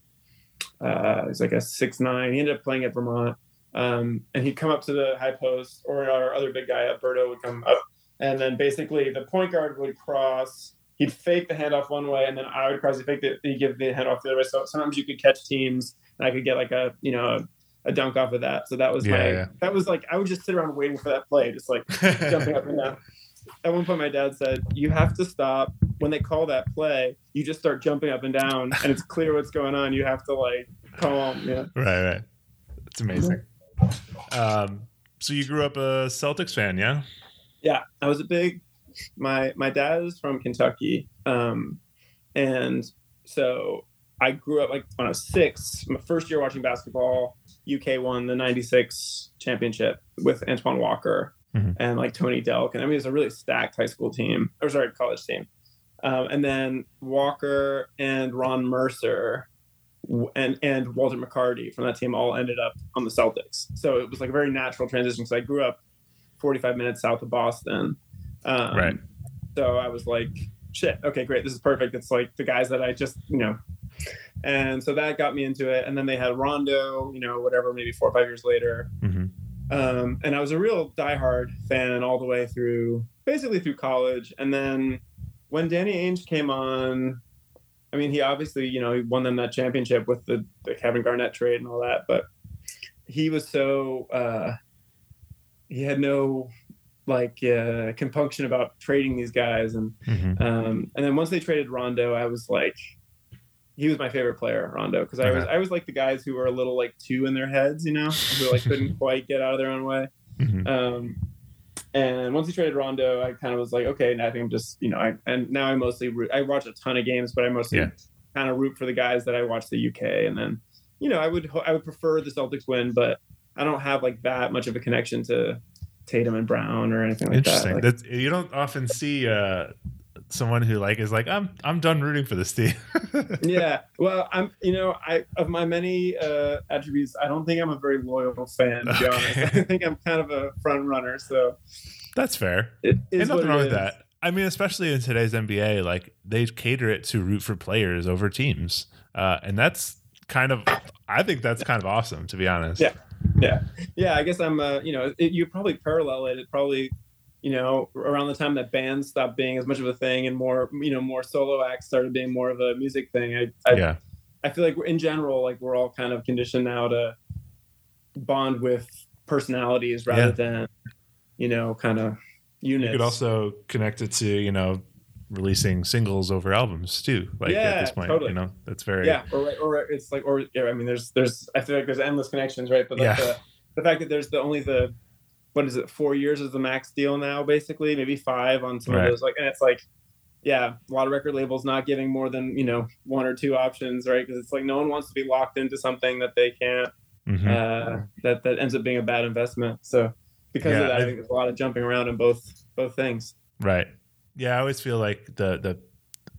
[0.81, 2.33] uh, he's like a six nine.
[2.33, 3.37] He ended up playing at Vermont,
[3.77, 7.29] um, and he'd come up to the high post, or our other big guy, Alberto,
[7.29, 7.81] would come up,
[8.19, 10.73] and then basically the point guard would cross.
[10.97, 12.97] He'd fake the handoff one way, and then I would cross.
[12.97, 13.39] He faked it.
[13.43, 14.45] He'd give the handoff the other way.
[14.45, 17.49] So sometimes you could catch teams, and I could get like a you know a,
[17.91, 18.67] a dunk off of that.
[18.69, 19.47] So that was Yeah, my yeah.
[19.61, 21.87] that was like I would just sit around waiting for that play, just like
[22.31, 22.97] jumping up and down.
[23.63, 27.17] At one point, my dad said, "You have to stop when they call that play.
[27.35, 29.93] You just start jumping up and down, and it's clear what's going on.
[29.93, 32.23] You have to like calm, yeah." right, right.
[32.87, 33.43] It's amazing.
[34.37, 34.83] Um,
[35.19, 37.03] so you grew up a Celtics fan, yeah?
[37.63, 38.61] Yeah, I was a big.
[39.17, 41.79] My my dad is from Kentucky, um,
[42.35, 42.85] and
[43.25, 43.85] so
[44.21, 45.85] I grew up like when I was six.
[45.89, 47.37] My first year watching basketball,
[47.71, 51.77] UK won the '96 championship with Antoine Walker Mhm.
[51.79, 54.51] and like Tony Delk, and I mean it was a really stacked high school team,
[54.63, 55.47] or sorry, college team.
[56.05, 59.49] Um, and then Walker and Ron Mercer
[60.37, 63.67] and and Walter McCarty from that team all ended up on the Celtics.
[63.75, 65.25] So it was like a very natural transition.
[65.25, 65.81] because I grew up
[66.39, 67.97] 45 minutes south of Boston.
[68.45, 68.97] Um, Right.
[69.57, 70.29] So I was like,
[70.73, 71.43] shit, okay, great.
[71.45, 71.95] This is perfect.
[71.95, 73.59] It's like the guys that I just, you know,
[74.45, 75.87] and so that got me into it.
[75.89, 78.91] And then they had Rondo, you know, whatever, maybe four or five years later.
[79.01, 79.25] hmm
[79.71, 84.33] Um, and I was a real diehard fan all the way through, basically through college.
[84.39, 85.01] And then
[85.49, 87.21] when Danny Ainge came on,
[87.97, 91.03] I mean, he obviously, you know, he won them that championship with the, the Kevin
[91.03, 92.25] Garnett trade and all that, but
[93.07, 94.53] he was so, uh,
[95.71, 96.51] he had no
[97.07, 99.77] like uh, compunction about trading these guys.
[99.77, 102.77] And, hmm um, and then once they traded Rondo, I was like,
[103.77, 106.35] he was my favorite player, Rondo, because I was I was like the guys who
[106.35, 109.41] were a little like two in their heads, you know, who like couldn't quite get
[109.41, 110.09] out of their own way.
[110.39, 111.17] hmm Um,
[111.97, 114.51] and once he traded Rondo, I kind of was like, okay, now I think I'm
[114.51, 117.33] just you know, I and now I mostly root, I watch a ton of games,
[117.35, 117.91] but I mostly Yeah.
[118.35, 120.61] kind of root for the guys that I watch the UK, and then
[121.01, 123.19] you know, I would I would prefer the Celtics win, but
[123.57, 125.61] I don't have like that much of a connection to
[126.07, 127.69] Tatum and Brown or anything like Interesting.
[127.71, 127.75] that.
[127.75, 129.69] Like, That's you don't often see uh,
[130.29, 132.75] someone who like is like I'm I'm done rooting for this team.
[133.43, 137.71] yeah well i'm you know i of my many uh attributes i don't think i'm
[137.71, 141.19] a very loyal fan to be honest i think i'm kind of a front runner
[141.19, 141.57] so
[142.15, 142.71] That's fair.
[142.83, 144.03] it is Ain't nothing wrong with that.
[144.23, 148.29] I mean, especially in today's NBA, like they cater it to root for players over
[148.29, 150.63] teams, uh, and that's kind of
[151.09, 152.81] I think that's kind of awesome to be honest.
[152.81, 152.93] Yeah.
[153.39, 153.63] yeah
[153.97, 156.91] yeah i guess i'm uh you know it, you probably parallel it it probably
[157.47, 160.35] you know around the time that bands stopped being as much of a thing and
[160.45, 163.73] more you know more solo acts started being more of a music thing i i,
[163.83, 163.95] yeah,
[164.43, 167.03] I feel like in general like we're all kind of conditioned now to
[168.17, 168.89] bond with
[169.27, 170.31] personalities rather Yeah.
[170.33, 170.67] than
[171.37, 172.17] you know kind of
[172.61, 174.83] units you could also connect it to you know
[175.31, 177.29] releasing singles over albums too.
[177.41, 178.31] Like at Yeah, this point, totally.
[178.31, 181.49] you know, that's very yeah or or it's like or yeah, i mean there's there's
[181.57, 183.25] i feel like there's endless connections right but like Yeah.
[183.25, 183.37] the,
[183.77, 184.95] the fact that there's the only the
[185.57, 185.89] what is it?
[185.89, 189.05] Four years is the max deal now, basically, maybe five on some Right.
[189.07, 189.23] of those.
[189.23, 189.81] Like, and it's like,
[190.43, 193.57] yeah, a lot of record labels not giving more than you know one or two
[193.57, 194.27] options, right?
[194.27, 196.91] Because it's like no one wants to be locked into something that they can't.
[197.27, 197.47] Mhm.
[197.49, 199.79] Uh, that that ends up being a bad investment.
[199.83, 200.13] So
[200.53, 202.43] because Yeah, of that, I- I think there's a lot of jumping around in both
[202.77, 203.35] both things.
[203.61, 203.89] Right.
[204.37, 205.79] Yeah, I always feel like the the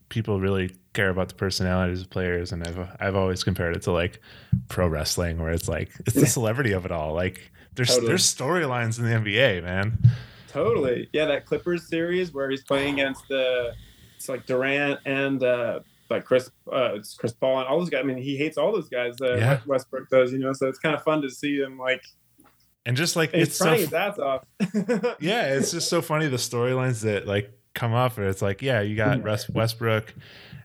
[0.10, 3.92] people really care about the personalities of players, and I've I've always compared it to
[3.92, 4.22] like
[4.70, 7.14] pro wrestling, where it's like it's the celebrity of it all.
[7.14, 8.08] Like there's Totally.
[8.08, 9.98] there's storylines in the NBA, man.
[10.50, 11.10] Totally.
[11.14, 13.74] Yeah, that Clippers series where he's playing against the
[14.18, 18.00] it's like Durant and uh like Chris uh it's Chris Paul and all those guys.
[18.02, 19.60] I mean, he hates all those guys that Yeah.
[19.66, 22.02] Westbrook does, you know, so it's kind of fun to see him like
[22.86, 24.44] And just like he's it's so his ass off.
[25.20, 28.82] yeah, it's just so funny the storylines that like come up, and it's like yeah,
[28.82, 30.14] you got Russ Westbrook.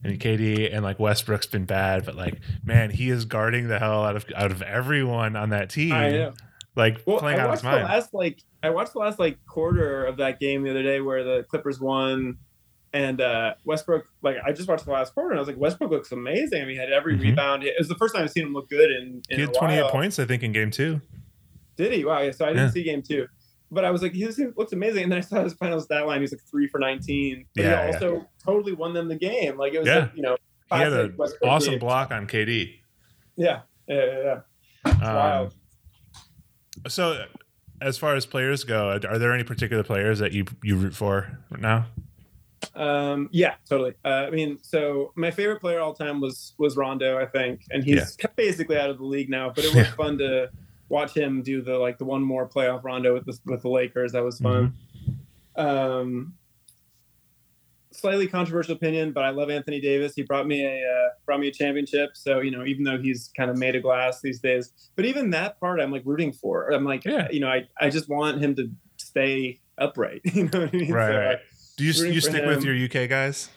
[0.04, 4.02] And KD and like Westbrook's been bad, but like man, he is guarding the hell
[4.04, 5.92] out of out of everyone on that team.
[5.92, 6.32] I know.
[6.74, 7.84] Like Well, playing I out his watched the mind.
[7.84, 11.22] last like I watched the last like quarter of that game the other day where
[11.22, 12.38] the Clippers won
[12.94, 15.90] and uh Westbrook like I just watched the last quarter and I was like Westbrook
[15.90, 16.62] looks amazing.
[16.62, 17.22] I mean, he had every Mhm.
[17.22, 17.62] rebound.
[17.64, 19.82] It was the first time I've seen him look good in, in he had 28
[19.82, 19.90] while.
[19.90, 21.00] points, I think, in game two.
[21.76, 22.04] Did he?
[22.04, 22.20] Wow.
[22.20, 22.70] Yeah, so I didn't Yeah.
[22.70, 23.26] see game two.
[23.70, 25.04] But I was like, he looks amazing.
[25.04, 26.18] And then I saw his final stat line.
[26.18, 27.46] He was like three for 19.
[27.54, 29.56] But Yeah, he also totally won them the game.
[29.56, 29.98] Like it was, Yeah.
[30.00, 30.36] like, you know,
[30.70, 31.78] He had an awesome game.
[31.78, 32.80] block on KD.
[33.36, 33.60] Yeah.
[33.88, 34.04] Yeah.
[34.04, 34.40] Yeah.
[34.84, 34.90] yeah.
[34.92, 35.54] Um, Wild.
[36.88, 37.24] So,
[37.80, 41.38] as far as players go, are there any particular players that you you root for
[41.58, 41.86] now?
[42.74, 43.94] Um, yeah, totally.
[44.04, 47.82] Uh, I mean, so my favorite player all time was was Rondo, I think, and
[47.84, 49.50] he's basically out of the league now.
[49.54, 49.92] But it was Yeah.
[49.92, 50.50] fun to
[50.88, 54.12] watch him do the like the one more playoff Rondo with the with the Lakers.
[54.12, 54.74] That was fun.
[55.56, 55.60] Mm-hmm.
[55.66, 56.34] Um,
[57.92, 60.14] slightly controversial opinion, but I love Anthony Davis.
[60.14, 62.10] He brought me a uh, brought me a championship.
[62.14, 65.30] So you know, even though he's kind of made of glass these days, but even
[65.30, 66.70] that part, I'm like rooting for.
[66.70, 67.28] I'm like, Yeah.
[67.30, 70.20] you know, I I just want him to stay upright.
[70.34, 70.92] You know what I mean?
[70.92, 71.38] Right, So, right.
[71.76, 73.48] Do you you stick with your UK guys?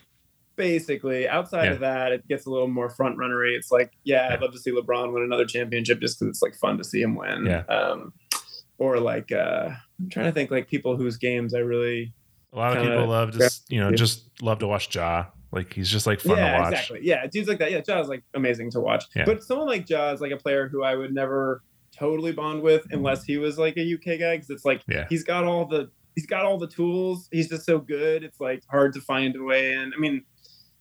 [0.57, 1.71] basically outside Yeah.
[1.73, 4.33] of that it gets a little more front runnery it's like yeah Yeah.
[4.35, 7.01] i'd love to see lebron win another championship just because it's like fun to see
[7.01, 7.63] him win Yeah.
[7.67, 8.13] um
[8.77, 12.13] or like uh i'm trying to think like people whose games i really
[12.55, 13.95] A lot of Kinda- people love just you know yeah.
[13.95, 15.25] just love to watch Ja.
[15.51, 16.73] Like he's just like fun yeah to watch.
[16.73, 19.23] exactly yeah dudes like that yeah Ja's like amazing to watch Yeah.
[19.25, 21.63] but someone like jaw is like a player who i would never
[21.97, 25.05] totally bond with unless he was like a uk guy because it's like Yeah.
[25.09, 28.63] he's got all the he's got all the tools he's just so good it's like
[28.69, 30.23] hard to find a way in i mean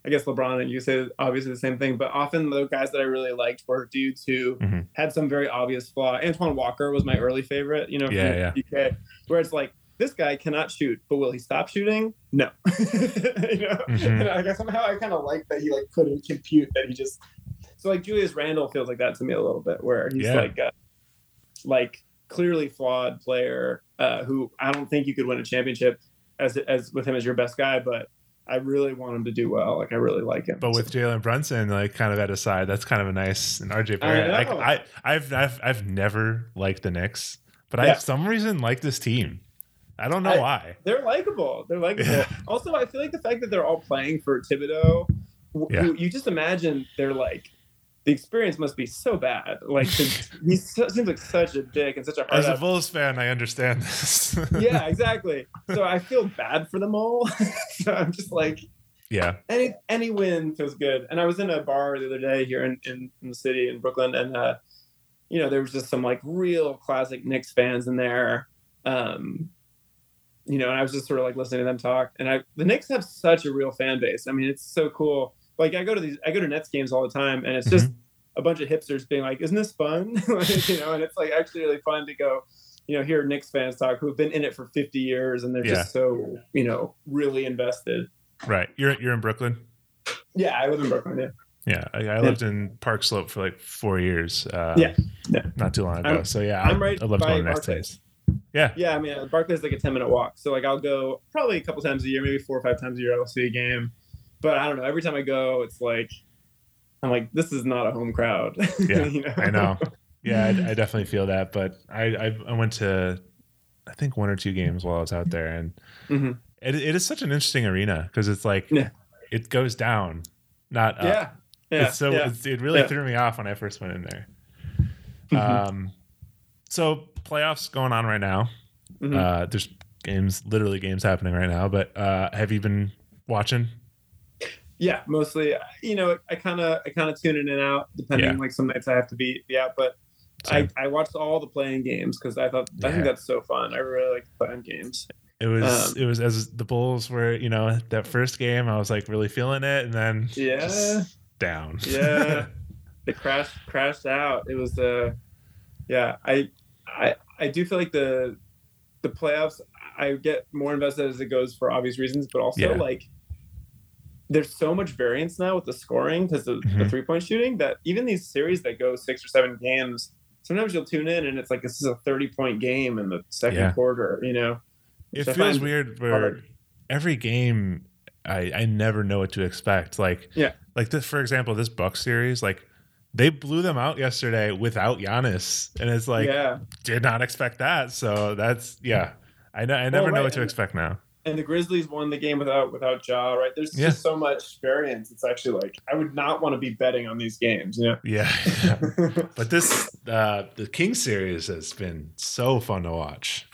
[0.05, 3.01] i guess lebron and you say obviously the same thing but often the guys that
[3.01, 4.89] i really liked were dudes who Mhm.
[4.95, 8.53] had some very obvious flaw antoine walker was my early favorite you know from Yeah,
[8.57, 8.97] the uk
[9.29, 13.79] where it's like this guy cannot shoot but will he stop shooting no you know
[13.89, 14.21] Mhm.
[14.21, 16.95] and I guess somehow i kind of like that he like couldn't compute that he
[16.95, 17.21] just
[17.77, 20.35] so like julius Randle feels like that to me a little bit where he's Yeah.
[20.35, 20.71] like uh,
[21.65, 26.01] like clearly flawed player uh, who I don't think you could win a championship
[26.39, 28.09] as as with him as your best guy, but
[28.47, 29.79] I really want him to do well.
[29.79, 30.59] Like I really like him.
[30.59, 33.61] But with Jalen Brunson, like kind of at his side, that's kind of a nice
[33.61, 34.31] and RJ Barrett.
[34.31, 34.59] Like know.
[34.61, 37.39] I, I've, I've, I've never liked the Knicks,
[37.71, 37.95] but I, Yeah.
[37.95, 39.41] for some reason, like this team.
[39.99, 40.77] I don't know I- why.
[40.85, 41.65] they're likable.
[41.69, 42.11] They're likable.
[42.11, 42.27] Yeah.
[42.49, 45.09] Also, I feel like the fact that they're all playing for Thibodeau,
[45.71, 45.85] Yeah.
[45.97, 47.51] you just imagine they're like.
[48.07, 49.61] The experience must be so bad.
[49.67, 49.87] Like
[50.47, 53.19] he so, seems like such a dick and such a hard As a Bulls fan,
[53.19, 54.37] I understand this.
[54.61, 55.47] yeah, exactly.
[55.73, 57.27] So I feel bad for them all.
[57.71, 58.61] so I'm just like,
[59.09, 61.07] yeah, any any win feels good.
[61.09, 63.71] And I was in a bar the other day here in, in, in the city
[63.71, 64.57] in Brooklyn, and uh,
[65.31, 68.49] you know there was just some like real classic Knicks fans in there.
[68.85, 69.49] Um,
[70.47, 72.13] you know, and I was just sort of like listening to them talk.
[72.19, 74.27] And I the Knicks have such a real fan base.
[74.27, 75.35] I mean, it's so cool.
[75.59, 77.71] Like I go to these, I go to Nets games all the time, and it's
[77.71, 77.91] just
[78.37, 81.31] a bunch of hipsters being like, "Isn't this fun?" like, you know, and it's like
[81.31, 82.45] actually really fun to go.
[82.87, 85.65] You know, hear Knicks fans talk who've been in it for 50 years and they're
[85.65, 85.75] Yeah.
[85.77, 88.09] just so, you know, really invested.
[88.47, 88.69] right.
[88.77, 89.57] You're you're in Brooklyn.
[90.35, 91.19] Yeah, I live in Brooklyn.
[91.19, 91.29] Yeah.
[91.67, 94.47] Yeah, I, I lived in Park Slope for like four years.
[94.49, 94.95] Uh, Yeah,
[95.31, 95.47] yeah.
[95.57, 96.09] not too long ago.
[96.11, 97.67] I'm- so yeah, I'm I, right I love going to Barclays.
[97.89, 98.01] days.
[98.55, 100.35] Yeah, Yeah, I mean, uh, Barclays is like a 10 minute walk.
[100.37, 102.99] So, like, I'll go probably a couple times a year, maybe four or five times
[102.99, 103.93] a year, I'll see a game.
[104.41, 104.85] But I don't know.
[104.85, 106.11] Every time I go, it's like,
[107.03, 108.57] I'm like, this is not a home crowd.
[108.79, 109.77] Yeah, You I know.
[110.23, 111.53] Yeah, I, I definitely feel that.
[111.53, 113.21] But I, I I went to
[113.87, 115.73] I think one or two games while I was out there, and
[116.09, 116.39] Mhm.
[116.63, 118.89] it, it is such an interesting arena because it's like Yeah.
[119.31, 120.23] it goes down,
[120.71, 121.05] not up.
[121.05, 121.31] Yeah.
[121.71, 121.89] Yeah.
[121.89, 122.33] It's so yeah.
[122.47, 124.29] it really threw me off when I first went in there.
[125.31, 125.69] Mhm.
[125.69, 125.93] Um,
[126.71, 128.49] so playoffs going on right now.
[129.01, 129.17] Mhm.
[129.17, 129.69] Uh, there's
[130.03, 131.69] games, literally games happening right now.
[131.69, 132.93] But uh, have you been
[133.27, 133.69] watching?
[134.79, 138.33] yeah, mostly, you know, I kind of, I kind of tune in and out depending.
[138.33, 138.37] Yeah.
[138.37, 139.97] Like some nights I have to be, be out, but
[140.51, 140.69] I, Same.
[140.77, 143.73] I watched all the play-in games because I thought I think that's so fun.
[143.73, 145.07] I really like play-in games.
[145.41, 148.77] It was Um, it was as the Bulls were, you know, that first game I
[148.79, 151.03] was like really feeling it and then Yeah.
[151.39, 151.79] down.
[151.87, 152.47] Yeah.
[153.07, 154.45] They crashed crashed out.
[154.49, 155.13] It was uh
[155.89, 156.49] yeah, I
[156.87, 158.37] I I do feel like the
[159.03, 159.61] the playoffs
[159.99, 162.77] I get more invested as it goes for obvious reasons, but also Yeah.
[162.77, 163.05] like
[164.31, 166.91] there's so much variance now with the scoring because of the Mhm.
[166.91, 170.85] three point shooting that even these series that go six or seven games, sometimes you'll
[170.87, 173.73] tune in and it's like this is a 30 point game in the second Yeah.
[173.73, 174.61] quarter, you know?
[175.13, 176.43] it Which feels weird where hard.
[176.91, 177.85] every game
[178.25, 179.99] I I never know what to expect.
[179.99, 180.53] Like Yeah.
[180.75, 182.63] like this for example, this Buck series, like
[183.15, 186.59] they blew them out yesterday without Giannis, and it's like yeah.
[186.83, 187.93] did not expect that.
[187.93, 189.13] So that's yeah.
[189.55, 190.99] I know I never know right, what to and- expect now.
[191.27, 193.53] and the Grizzlies won the game without without Ja, right?
[193.57, 193.87] There's Yeah.
[193.87, 195.11] just so much variance.
[195.13, 197.99] It's actually like I would not want to be betting on these games, you know.
[198.05, 198.31] Yeah.
[199.37, 203.47] but this uh the King series has been so fun to watch.